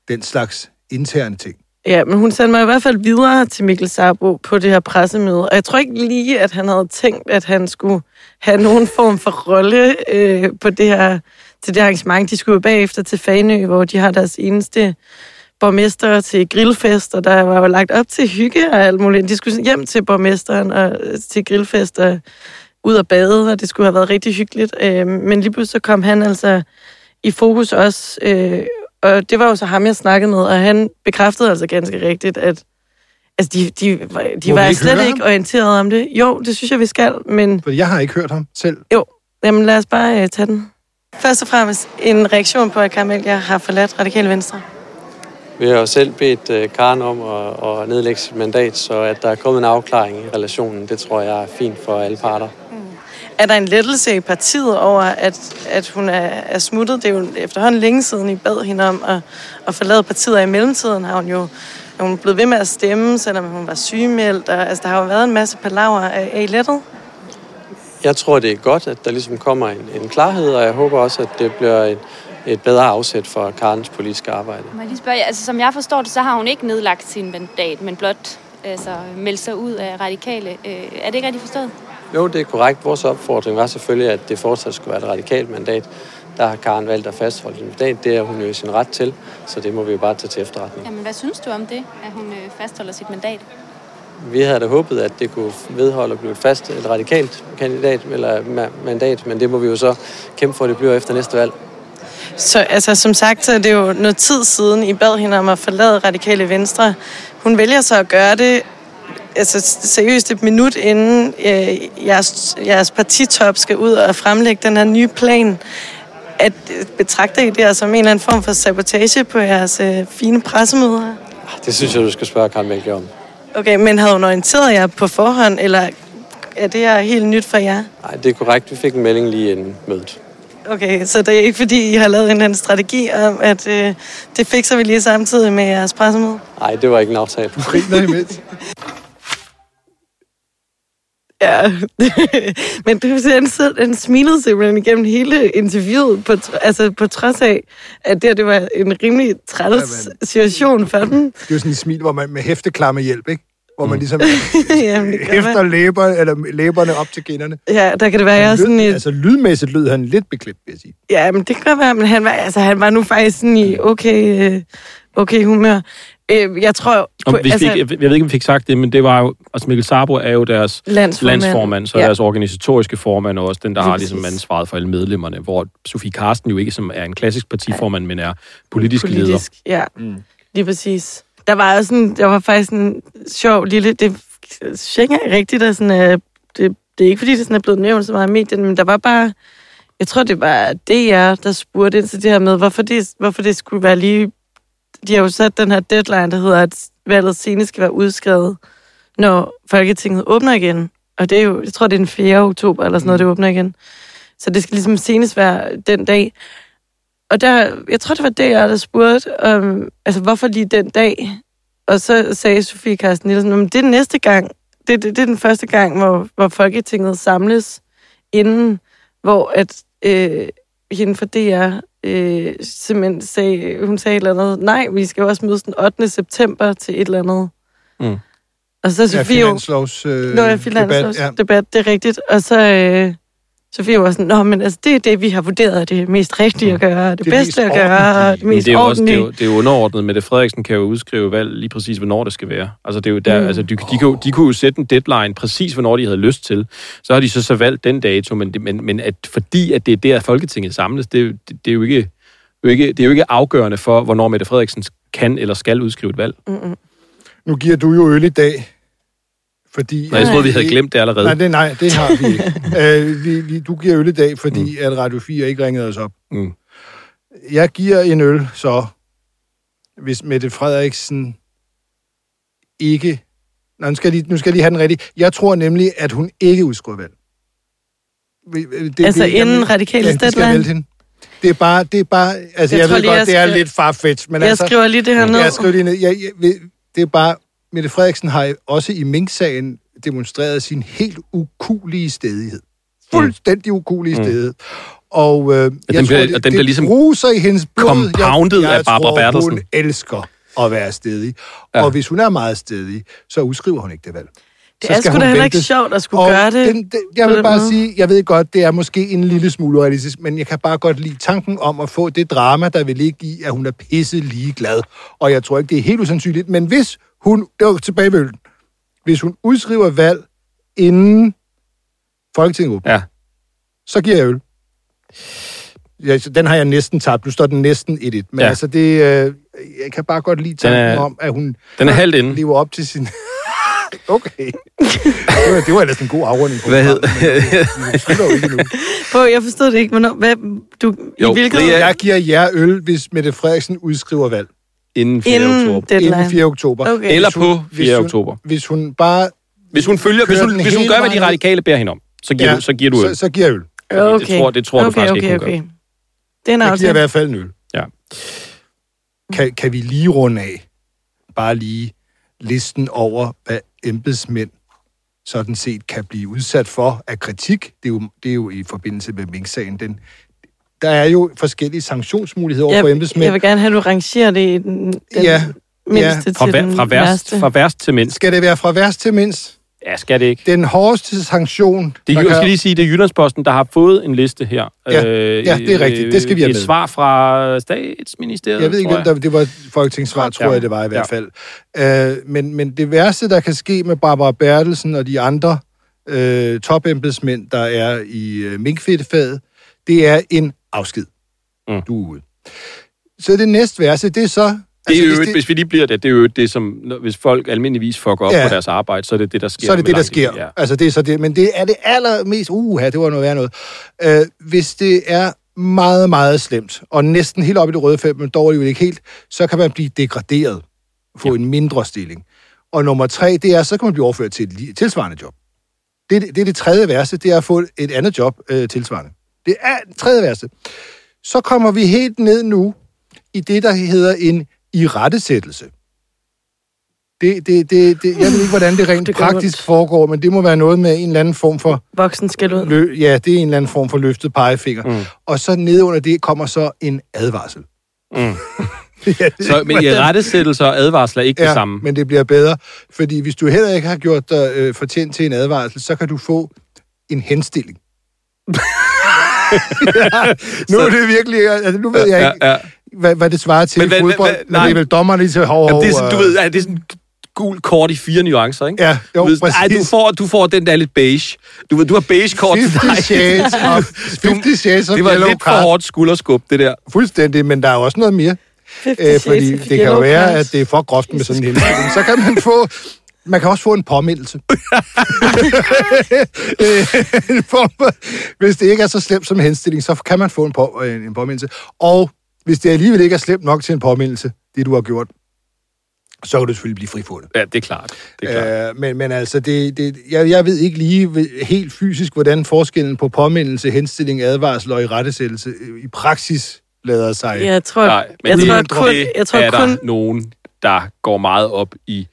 [0.08, 1.56] den slags interne ting.
[1.86, 4.80] Ja, men hun sendte mig i hvert fald videre til Mikkel Sarbo på det her
[4.80, 8.00] pressemøde, og jeg tror ikke lige, at han havde tænkt, at han skulle
[8.40, 11.18] have nogen form for rolle øh, på det her,
[11.64, 12.30] til det arrangement.
[12.30, 14.94] De skulle jo bagefter til Fanø, hvor de har deres eneste
[15.60, 19.28] borgmester til grillfest, og der var jo lagt op til hygge og alt muligt.
[19.28, 20.98] De skulle hjem til borgmesteren og
[21.30, 22.20] til grillfest og
[22.84, 24.74] ud og bade, og det skulle have været rigtig hyggeligt.
[24.80, 26.62] Øh, men lige pludselig så kom han altså
[27.22, 28.62] i fokus også, øh,
[29.02, 32.38] og det var jo så ham, jeg snakkede med, og han bekræftede altså ganske rigtigt,
[32.38, 32.64] at
[33.38, 33.98] altså, de, de,
[34.42, 35.26] de var slet ikke ham?
[35.26, 36.08] orienteret om det.
[36.10, 37.62] Jo, det synes jeg, vi skal, men...
[37.62, 38.76] For jeg har ikke hørt ham selv.
[38.92, 39.04] Jo,
[39.44, 40.71] jamen lad os bare uh, tage den.
[41.14, 44.60] Først og fremmest en reaktion på, at Carmel jeg har forladt Radikale Venstre.
[45.58, 49.22] Vi har jo selv bedt uh, Karen om at, at nedlægge sit mandat, så at
[49.22, 52.48] der er kommet en afklaring i relationen, det tror jeg er fint for alle parter.
[53.38, 57.02] Er der en lettelse i partiet over, at, at hun er, er smuttet?
[57.02, 59.20] Det er jo efterhånden længe siden, I bad hende om at,
[59.66, 61.48] at forlade partiet, og i mellemtiden har hun jo
[61.98, 64.48] er hun blevet ved med at stemme, selvom hun var sygemeldt.
[64.48, 66.00] Og, altså, der har jo været en masse palaver.
[66.00, 66.80] Er, er I lettet?
[68.04, 70.98] Jeg tror, det er godt, at der ligesom kommer en, en klarhed, og jeg håber
[70.98, 71.98] også, at det bliver et,
[72.46, 74.62] et bedre afsæt for Karens politiske arbejde.
[74.74, 77.30] Må jeg lige spørge, altså, som jeg forstår det, så har hun ikke nedlagt sin
[77.30, 80.50] mandat, men blot altså, meldt sig ud af radikale.
[80.50, 80.72] Øh,
[81.02, 81.70] er det ikke rigtigt forstået?
[82.14, 82.84] Jo, det er korrekt.
[82.84, 85.88] Vores opfordring var selvfølgelig, at det fortsat skulle være et radikalt mandat.
[86.36, 88.04] Der har Karen valgt at fastholde sin mandat.
[88.04, 89.14] Det er hun jo i sin ret til,
[89.46, 90.86] så det må vi jo bare tage til efterretning.
[90.86, 93.40] Jamen, hvad synes du om det, at hun øh, fastholder sit mandat?
[94.30, 98.00] Vi havde da håbet, at det kunne vedholde og blive et fast, et radikalt kandidat
[98.12, 98.42] eller
[98.84, 99.94] mandat, men det må vi jo så
[100.36, 101.52] kæmpe for, at det bliver efter næste valg.
[102.36, 105.48] Så altså, som sagt, så er det jo noget tid siden, I bad hende om
[105.48, 106.94] at forlade Radikale Venstre.
[107.42, 108.62] Hun vælger så at gøre det
[109.36, 114.84] altså seriøst et minut inden øh, jeres, jeres partitop skal ud og fremlægge den her
[114.84, 115.58] nye plan,
[116.38, 116.52] at
[116.98, 121.14] betragter I det som en eller anden form for sabotage på jeres øh, fine pressemøder?
[121.66, 123.08] Det synes jeg, du skal spørge Karl Mælke om.
[123.54, 125.88] Okay, men havde hun orienteret jer på forhånd, eller
[126.56, 127.82] er det her helt nyt for jer?
[128.02, 128.70] Nej, det er korrekt.
[128.70, 130.20] Vi fik en melding lige inden mødet.
[130.68, 133.94] Okay, så det er ikke fordi, I har lavet en anden strategi om, at øh,
[134.36, 136.38] det fikser vi lige samtidig med jeres pressemøde?
[136.60, 137.50] Nej, det var ikke en aftale.
[138.04, 138.40] Imens.
[141.42, 141.72] Ja,
[142.86, 146.32] men du den, den smilede simpelthen igennem hele interviewet, på,
[146.62, 147.64] altså på trods af,
[148.04, 151.24] at det, det var en rimelig træls ja, situation for den.
[151.24, 153.44] Det er jo sådan en smil, hvor man med hæfteklamme hjælp, ikke?
[153.78, 153.98] Hvor man mm.
[153.98, 154.20] ligesom
[154.82, 157.58] Jamen, hæfter læber, eller læberne op til kinderne.
[157.68, 158.92] Ja, der kan det være, jeg sådan et...
[158.92, 160.94] Altså lydmæssigt lød han lidt beklemt, vil jeg sige.
[161.10, 163.78] Ja, men det kan være, men han var, altså, han var nu faktisk sådan i
[163.78, 164.62] okay, øh,
[165.16, 165.80] okay humør.
[166.32, 167.10] Øh, jeg tror...
[167.26, 169.02] Om, vi altså, fik, jeg, jeg ved ikke, om vi fik sagt det, men det
[169.02, 169.34] var jo...
[169.54, 172.04] Altså Mikkel Sabo er jo deres landsformand, landsformand så ja.
[172.04, 175.66] deres organisatoriske formand, og også den, der Lige har ligesom ansvaret for alle medlemmerne, hvor
[175.86, 178.32] Sofie Karsten jo ikke som er en klassisk partiformand, men er
[178.70, 179.78] politisk, politisk leder.
[179.78, 179.84] ja.
[179.96, 180.16] Mm.
[180.54, 181.24] Lige præcis.
[181.46, 183.92] Der var også sådan, der var faktisk en sjov lille...
[183.92, 184.16] Det
[184.62, 186.18] synes jeg ikke rigtigt, at sådan, uh,
[186.56, 188.76] det, det er ikke, fordi det sådan er blevet nævnt så meget i medierne, men
[188.76, 189.32] der var bare...
[189.98, 193.42] Jeg tror, det var DR, der spurgte ind til det her med, hvorfor det, hvorfor
[193.42, 194.30] det skulle være lige
[195.06, 198.56] de har jo sat den her deadline, der hedder, at valget senest skal være udskrevet,
[199.18, 200.90] når Folketinget åbner igen.
[201.18, 202.38] Og det er jo, jeg tror, det er den 4.
[202.38, 203.74] oktober, eller sådan noget, det åbner igen.
[204.38, 206.32] Så det skal ligesom senest være den dag.
[207.30, 210.90] Og der, jeg tror, det var det, jeg der spurgte, um, altså hvorfor lige den
[210.90, 211.30] dag?
[211.86, 214.50] Og så sagde Sofie Carsten Nielsen, det er næste gang.
[214.86, 217.82] Det, det, det er den første gang, hvor, hvor Folketinget samles
[218.32, 218.80] inden,
[219.22, 220.48] hvor at øh,
[220.92, 225.28] hende for DR øh, simpelthen sagde, hun sagde et eller andet, nej, vi skal jo
[225.28, 226.08] også mødes den 8.
[226.08, 227.50] september til et eller andet.
[228.00, 228.16] Mm.
[228.84, 231.30] Og så Sofie ja, finanslovs, øh, Nå, ja, finanslovs debat, ja.
[231.38, 232.20] debat, det er rigtigt.
[232.30, 233.14] Og så øh,
[233.76, 236.72] Sofie var sådan, Nå, men altså, det er det, vi har vurderet, det mest rigtige
[236.72, 239.18] at gøre, det, det bedste at gøre, det mest det er jo også, det, er
[239.18, 240.04] jo, det er jo underordnet.
[240.04, 242.70] Mette Frederiksen kan jo udskrive valg lige præcis, hvornår det skal være.
[242.84, 243.46] Altså, det er jo der, mm.
[243.46, 246.44] altså de, de, kunne, de kunne jo sætte en deadline præcis, hvornår de havde lyst
[246.44, 246.66] til.
[247.02, 249.92] Så har de så så valgt den dato, men, men, men at, fordi at det
[249.92, 252.10] er der, Folketinget samles, det, det, det er jo ikke...
[252.62, 255.54] Det er, jo ikke, det er jo ikke afgørende for, hvornår Mette Frederiksen kan eller
[255.54, 256.34] skal udskrive et valg.
[256.46, 256.76] Mm-hmm.
[257.46, 258.68] Nu giver du jo øl i dag,
[259.74, 260.08] fordi...
[260.10, 261.24] Nej, jeg troede, vi havde glemt det allerede.
[261.24, 263.02] Nej, det, nej, det har vi ikke.
[263.02, 264.76] uh, vi, vi, du giver øl i dag, fordi mm.
[264.80, 266.12] at Radio 4 ikke ringede os op.
[266.30, 266.52] Mm.
[267.50, 268.86] Jeg giver en øl, så
[270.02, 271.36] hvis Mette Frederiksen
[272.80, 273.24] ikke...
[273.78, 274.98] Nå, nu skal, jeg lige, nu skal jeg lige have den rigtige.
[275.16, 277.12] Jeg tror nemlig, at hun ikke udskriver valg.
[278.96, 280.84] Det, altså det, inden radikale ja, hende.
[281.42, 283.70] Det er bare, det er bare, altså jeg, jeg ved godt, jeg det er lidt
[283.70, 284.64] farfetch, men jeg altså...
[284.64, 285.38] Jeg skriver lige det her ned.
[285.38, 285.98] Jeg skriver lige ned.
[285.98, 286.52] Jeg, jeg,
[286.94, 287.36] det er bare,
[287.72, 292.60] Mette Frederiksen har også i Mink-sagen demonstreret sin helt ukulige stedighed.
[293.12, 294.22] Fuldstændig ukulige mm.
[294.22, 294.54] stedighed.
[295.10, 297.88] Og øh, jeg den tror, bliver, det, og den bliver ligesom bruser i hendes blod.
[297.88, 299.50] compounded jeg, jeg af Barbara tror, Bertelsen.
[299.50, 300.28] hun elsker
[300.60, 301.34] at være stedig.
[301.74, 301.84] Ja.
[301.84, 304.28] Og hvis hun er meget stedig, så udskriver hun ikke det valg.
[304.82, 306.66] Det er sgu da heller ikke sjovt at skulle og gøre det.
[306.74, 309.80] Den, den, jeg vil bare sige, jeg ved godt, det er måske en lille smule
[309.82, 312.96] realistisk, men jeg kan bare godt lide tanken om at få det drama, der vil
[312.96, 314.80] ligge i, at hun er pisse lige glad.
[315.18, 318.28] Og jeg tror ikke, det er helt usandsynligt, men hvis hun, det var tilbage
[319.04, 320.20] hvis hun udskriver valg
[320.76, 321.34] inden
[322.36, 323.02] Folketinget åbner, ja.
[323.86, 324.40] så giver jeg øl.
[326.06, 327.24] Ja, så den har jeg næsten tabt.
[327.24, 328.00] Nu står den næsten 1-1.
[328.30, 328.46] Men Ja.
[328.48, 329.34] altså, det, øh,
[329.84, 332.34] jeg kan bare godt lide tanken Den er- om, at hun den er halvt inde.
[332.34, 333.08] lever op til sin...
[334.08, 334.46] okay.
[334.46, 337.00] det var, det var ellers en god afrunding på Hvad hed-
[337.78, 338.58] men endnu.
[339.12, 339.90] På, jeg forstod det ikke.
[339.90, 340.36] Hvornår, hvad,
[340.82, 341.68] du, Jo, i hvilket...
[341.68, 344.48] jeg giver jer øl, hvis Mette Frederiksen udskriver valg.
[344.96, 345.34] Inden 4.
[345.34, 345.86] Inden oktober.
[345.86, 346.16] deadline.
[346.16, 346.44] Inden 4.
[346.44, 346.92] oktober.
[346.94, 347.14] Okay.
[347.14, 347.96] Eller Hvis hun- på hvis 4.
[347.96, 348.36] hun- oktober.
[348.44, 349.28] Hvis hun bare...
[349.70, 352.00] Hvis hun følger, hvis hun, den hvis hun gør, hvad de radikale beder hende om,
[352.22, 353.08] så giver, Ja, du, så giver du øl.
[353.08, 353.62] Så, så giver jeg øl.
[353.98, 354.26] Okay.
[354.26, 355.58] Det tror, det tror du okay, faktisk okay, ikke, hun okay.
[355.60, 355.66] gør.
[356.46, 357.46] Det er Jeg giver i hvert fald en øl.
[357.74, 357.82] Ja.
[359.32, 360.66] Kan, kan vi lige runde af,
[361.36, 361.92] bare lige
[362.40, 364.50] listen over, hvad embedsmænd
[365.26, 367.64] sådan set kan blive udsat for af kritik.
[367.82, 369.76] Det er jo, det er jo i forbindelse med Mink-sagen.
[369.76, 370.00] Den,
[370.82, 373.24] der er jo forskellige sanktionsmuligheder over for embedsmænd.
[373.24, 375.44] jeg vil gerne have, at du rangerer det i den, den Ja,
[375.86, 376.20] mindste ja.
[376.20, 377.38] til Fra, fra, værst, værste.
[377.40, 378.16] fra værst til mindst.
[378.16, 379.58] Skal det være fra værst til mindst?
[379.86, 380.42] Ja, skal det ikke.
[380.46, 381.96] Den hårdeste sanktion...
[382.06, 384.68] Det, jeg kan- skal lige sige, det er Jyllandsposten, der har fået en liste her.
[384.90, 386.12] Ja, ja, det er rigtigt.
[386.12, 386.62] Det skal vi have Et med.
[386.62, 390.50] svar fra statsministeriet, Jeg ved ikke, hvem der, det var folketingssvar, tror Ja.
[390.52, 391.16] jeg, det var i hvert Ja.
[391.80, 392.10] fald.
[392.16, 395.58] Øh, men, men det værste, der kan ske med Barbara Bertelsen og de andre
[396.08, 399.40] øh, topembedsmænd, der er i øh, minkfedtefaget,
[399.86, 401.04] det er en afsked.
[401.68, 401.82] Mm.
[401.86, 402.20] Du er ude.
[403.18, 404.58] Så det næste værste, det er så...
[404.88, 406.50] Det er altså, jo hvis hvis, hvis vi lige bliver det, det er jo det,
[406.50, 406.70] som,
[407.00, 408.48] hvis folk almindeligvis fucker op Ja.
[408.48, 409.66] på deres arbejde, så er det det, der sker.
[409.66, 410.32] så er det det, der sker.
[410.36, 410.48] Ja.
[410.56, 411.20] Altså, det er så det.
[411.20, 412.50] Men det er det allermest...
[412.50, 413.54] Uha, det var noget værd noget.
[414.02, 418.18] Øh, hvis det er meget, meget slemt, og næsten helt op i det røde felt,
[418.18, 420.62] men dog alligevel ikke helt, så kan man blive degraderet.
[421.18, 421.34] Få ja.
[421.34, 422.24] en mindre stilling.
[422.72, 425.34] Og nummer tre, det er, så kan man blive overført til et tilsvarende job.
[426.10, 428.40] Det, er det, det er det tredje værste, det er at få et andet job
[428.50, 429.10] øh, tilsvarende.
[429.46, 430.48] Det er det tredje værste.
[431.24, 432.74] Så kommer vi helt ned nu
[433.34, 435.64] i det, der hedder en irettesættelse.
[437.20, 440.32] Det, det, det, det, jeg ved ikke, hvordan det rent Det praktisk foregår, men det
[440.32, 441.84] må være noget med en eller anden form for...
[441.96, 442.66] Voksen skal ud.
[442.66, 444.82] Lø, ja, det er en eller anden form for løftet pegefinger.
[444.82, 445.04] Mm.
[445.26, 447.62] Og så nede under det kommer så en advarsel.
[448.16, 448.18] Mm.
[449.20, 451.80] ja, det Så, men i rettesættelser og advarsler er ikke ja, det samme.
[451.82, 452.56] men det bliver bedre.
[452.90, 456.08] Fordi hvis du heller ikke har gjort dig øh, fortjent til en advarsel, så kan
[456.08, 456.50] du få
[457.10, 457.78] en henstilling.
[460.70, 461.48] nu er det virkelig...
[461.50, 462.56] Altså, nu ved jeg ikke, Ja, ja.
[462.98, 464.72] hvad, hvad det svarer til Men i hvad- fodbold, hvad- men det er nej.
[464.72, 466.78] vel dommerne lige til hov, hov, det er sådan, du ved, ja, det er sådan
[467.34, 468.82] gul kort i fire nuancer, ikke?
[468.84, 471.36] Ja, jo, du ved, ej, du får, du får den der lidt beige.
[471.70, 473.04] Du, ved, du har beige kort til 50 dig.
[473.04, 473.90] shades of,
[474.24, 476.74] 50 shades of det var lidt for hårdt skulderskub, det der.
[476.92, 478.36] Fuldstændig, men der er også noget mere.
[478.86, 481.56] Øh, fordi det kan jo være, at det er for groft med sådan en.
[481.94, 482.68] Så kan man få...
[483.24, 484.40] Man kan også få en påmindelse.
[486.60, 486.86] Øh,
[488.38, 490.82] hvis det ikke er så slemt som en henstilling, så kan man få en, på,
[490.86, 491.48] en, en påmindelse.
[491.78, 492.10] Og
[492.44, 495.08] hvis det alligevel ikke er slemt nok til en påmindelse, det du har gjort,
[496.24, 497.30] så kan du selvfølgelig blive frifundet.
[497.34, 497.92] Ja, det er klart.
[498.20, 498.68] Det er klart.
[498.70, 502.96] Øh, men, men altså, det, det, jeg, jeg ved ikke lige helt fysisk, hvordan forskellen
[502.96, 507.40] på påmindelse, henstilling, advarsel og i rettesættelse øh, i praksis lader sig.
[507.44, 510.32] Jeg tror, Nej, men jeg det, tror det kun, jeg tror er kun, der nogen,
[510.62, 512.06] der går meget op i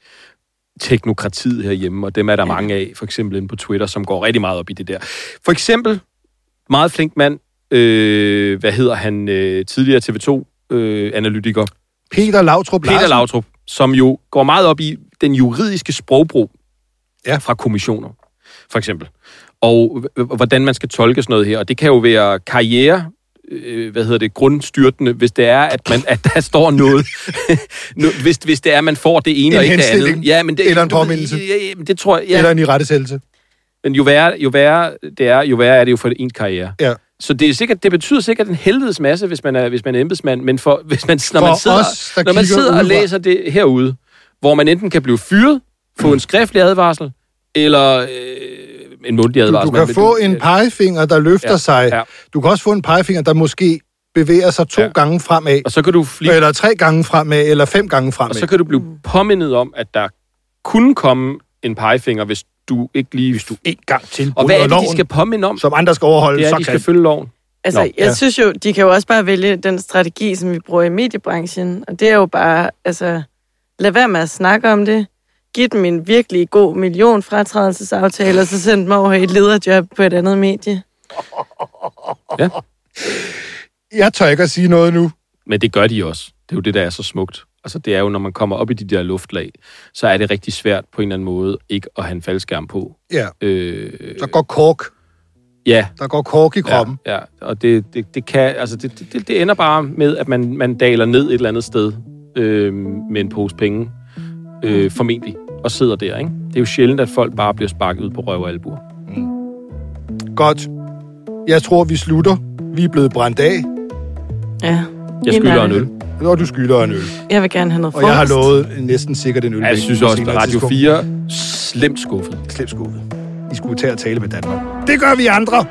[0.80, 2.53] teknokratiet herhjemme, og dem er der ja.
[2.53, 4.99] mange af, for eksempel inde på Twitter, som går rigtig meget op i det der.
[5.45, 5.99] For eksempel,
[6.69, 7.39] meget flink mand,
[7.71, 11.65] øh, hvad hedder han, øh, tidligere TV2-analytiker,
[12.11, 13.09] Peter Lautrup Peter Larsen.
[13.09, 16.51] Lautrup, som jo går meget op i den juridiske sprogbrug
[17.25, 17.38] ja.
[17.38, 18.09] fra kommissioner,
[18.71, 19.09] for eksempel.
[19.61, 21.59] Og hvordan man skal tolke sådan noget her.
[21.59, 23.11] Og det kan jo være karriere,
[23.52, 27.06] øh, hvad hedder det, grundstyrtende, hvis det er, at, man, at der står noget.
[27.95, 30.26] no, hvis, hvis det er, at man får det ene En og ikke det andet.
[30.26, 31.38] Ja, men det, Eller en påmindelse.
[31.38, 32.38] Ja, ja, men det tror jeg, ja.
[32.38, 33.20] Eller en i rettesættelse.
[33.84, 36.74] Men jo værre, jo værre det er, jo værre er det jo for ens karriere.
[36.82, 36.93] Ja.
[37.20, 39.95] Så det, er sikkert, det betyder sikkert en helvedes masse, hvis man er, hvis man
[39.95, 42.86] er embedsmand, men for, hvis man, når, For man sidder, os, når man sidder og
[42.86, 43.95] læser det herude,
[44.39, 45.62] hvor man enten kan blive fyret,
[46.00, 47.12] få en skriftlig advarsel,
[47.56, 48.08] eller øh,
[49.06, 49.68] en mundtlig Du, advarsel.
[49.68, 51.89] du kan Men få en pegefinger, der løfter Ja, sig.
[51.93, 52.02] ja.
[52.34, 53.80] Du kan også få en pegefinger, der måske
[54.16, 54.88] bevæger sig to ja.
[54.88, 55.62] gange fremad.
[55.66, 58.30] Og så kan du fli- Eller tre gange fremad, eller fem gange fremad.
[58.30, 60.08] Og så kan du blive påmindet om, at der
[60.64, 63.32] kunne komme en pegefinger, hvis du ikke lige...
[63.32, 65.58] Hvis du en gang til Og hvad er det, loven, de skal påminde om?
[65.58, 67.28] Som andre skal overholde, Det er, så de kan skal følge loven.
[67.64, 68.14] Altså, Nå, jeg ja.
[68.14, 71.84] synes jo, de kan jo også bare vælge den strategi, som vi bruger i mediebranchen.
[71.88, 73.22] Og det er jo bare, altså,
[73.80, 75.08] lad være med at snakke om det.
[75.56, 79.86] Giv dem en virkelig god million fratrædelsesaftale, og så send dem over i et lederjob
[79.95, 80.84] på et andet medie.
[82.39, 82.50] Ja.
[83.95, 85.12] Jeg tør ikke at sige noget nu.
[85.45, 86.32] Men det gør de også.
[86.50, 87.43] Det er jo det, der er så smukt.
[87.64, 89.52] Altså, det er jo, når man kommer op i de der luftlag,
[89.93, 92.68] så er det rigtig svært på en eller anden måde ikke at have en faldskærm
[92.68, 92.95] på.
[93.14, 93.28] Ja.
[93.41, 94.84] Øh, Der går kork.
[95.66, 97.00] ja, Der går kork i kroppen.
[97.06, 97.20] Ja, ja.
[97.41, 100.78] og det, det, det kan, altså det, det, det ender bare med, at man, man
[100.78, 101.93] daler ned et eller andet sted
[102.38, 102.74] øh,
[103.12, 103.91] med en pose penge,
[104.64, 106.32] øh, formentlig, og sidder der, ikke?
[106.47, 108.78] Det er jo sjældent, at folk bare bliver sparket ud på røv og albuer.
[110.36, 110.68] Godt.
[111.47, 112.36] Jeg tror, vi slutter.
[112.74, 113.64] Vi er blevet brændt af.
[114.64, 114.84] Ja.
[115.26, 115.88] Jeg skylder en øl.
[116.22, 117.01] Og du skylder en øl.
[117.32, 118.34] Jeg vil gerne have noget Og jeg har frokost.
[118.47, 119.62] lovet næsten sikkert en øl.
[119.62, 122.39] Jeg synes også, at Radio 4 slemt skuffet.
[122.49, 123.01] Slemt skuffet.
[123.51, 124.60] I skulle tage og tale med Danmark.
[124.88, 125.66] Det gør vi andre.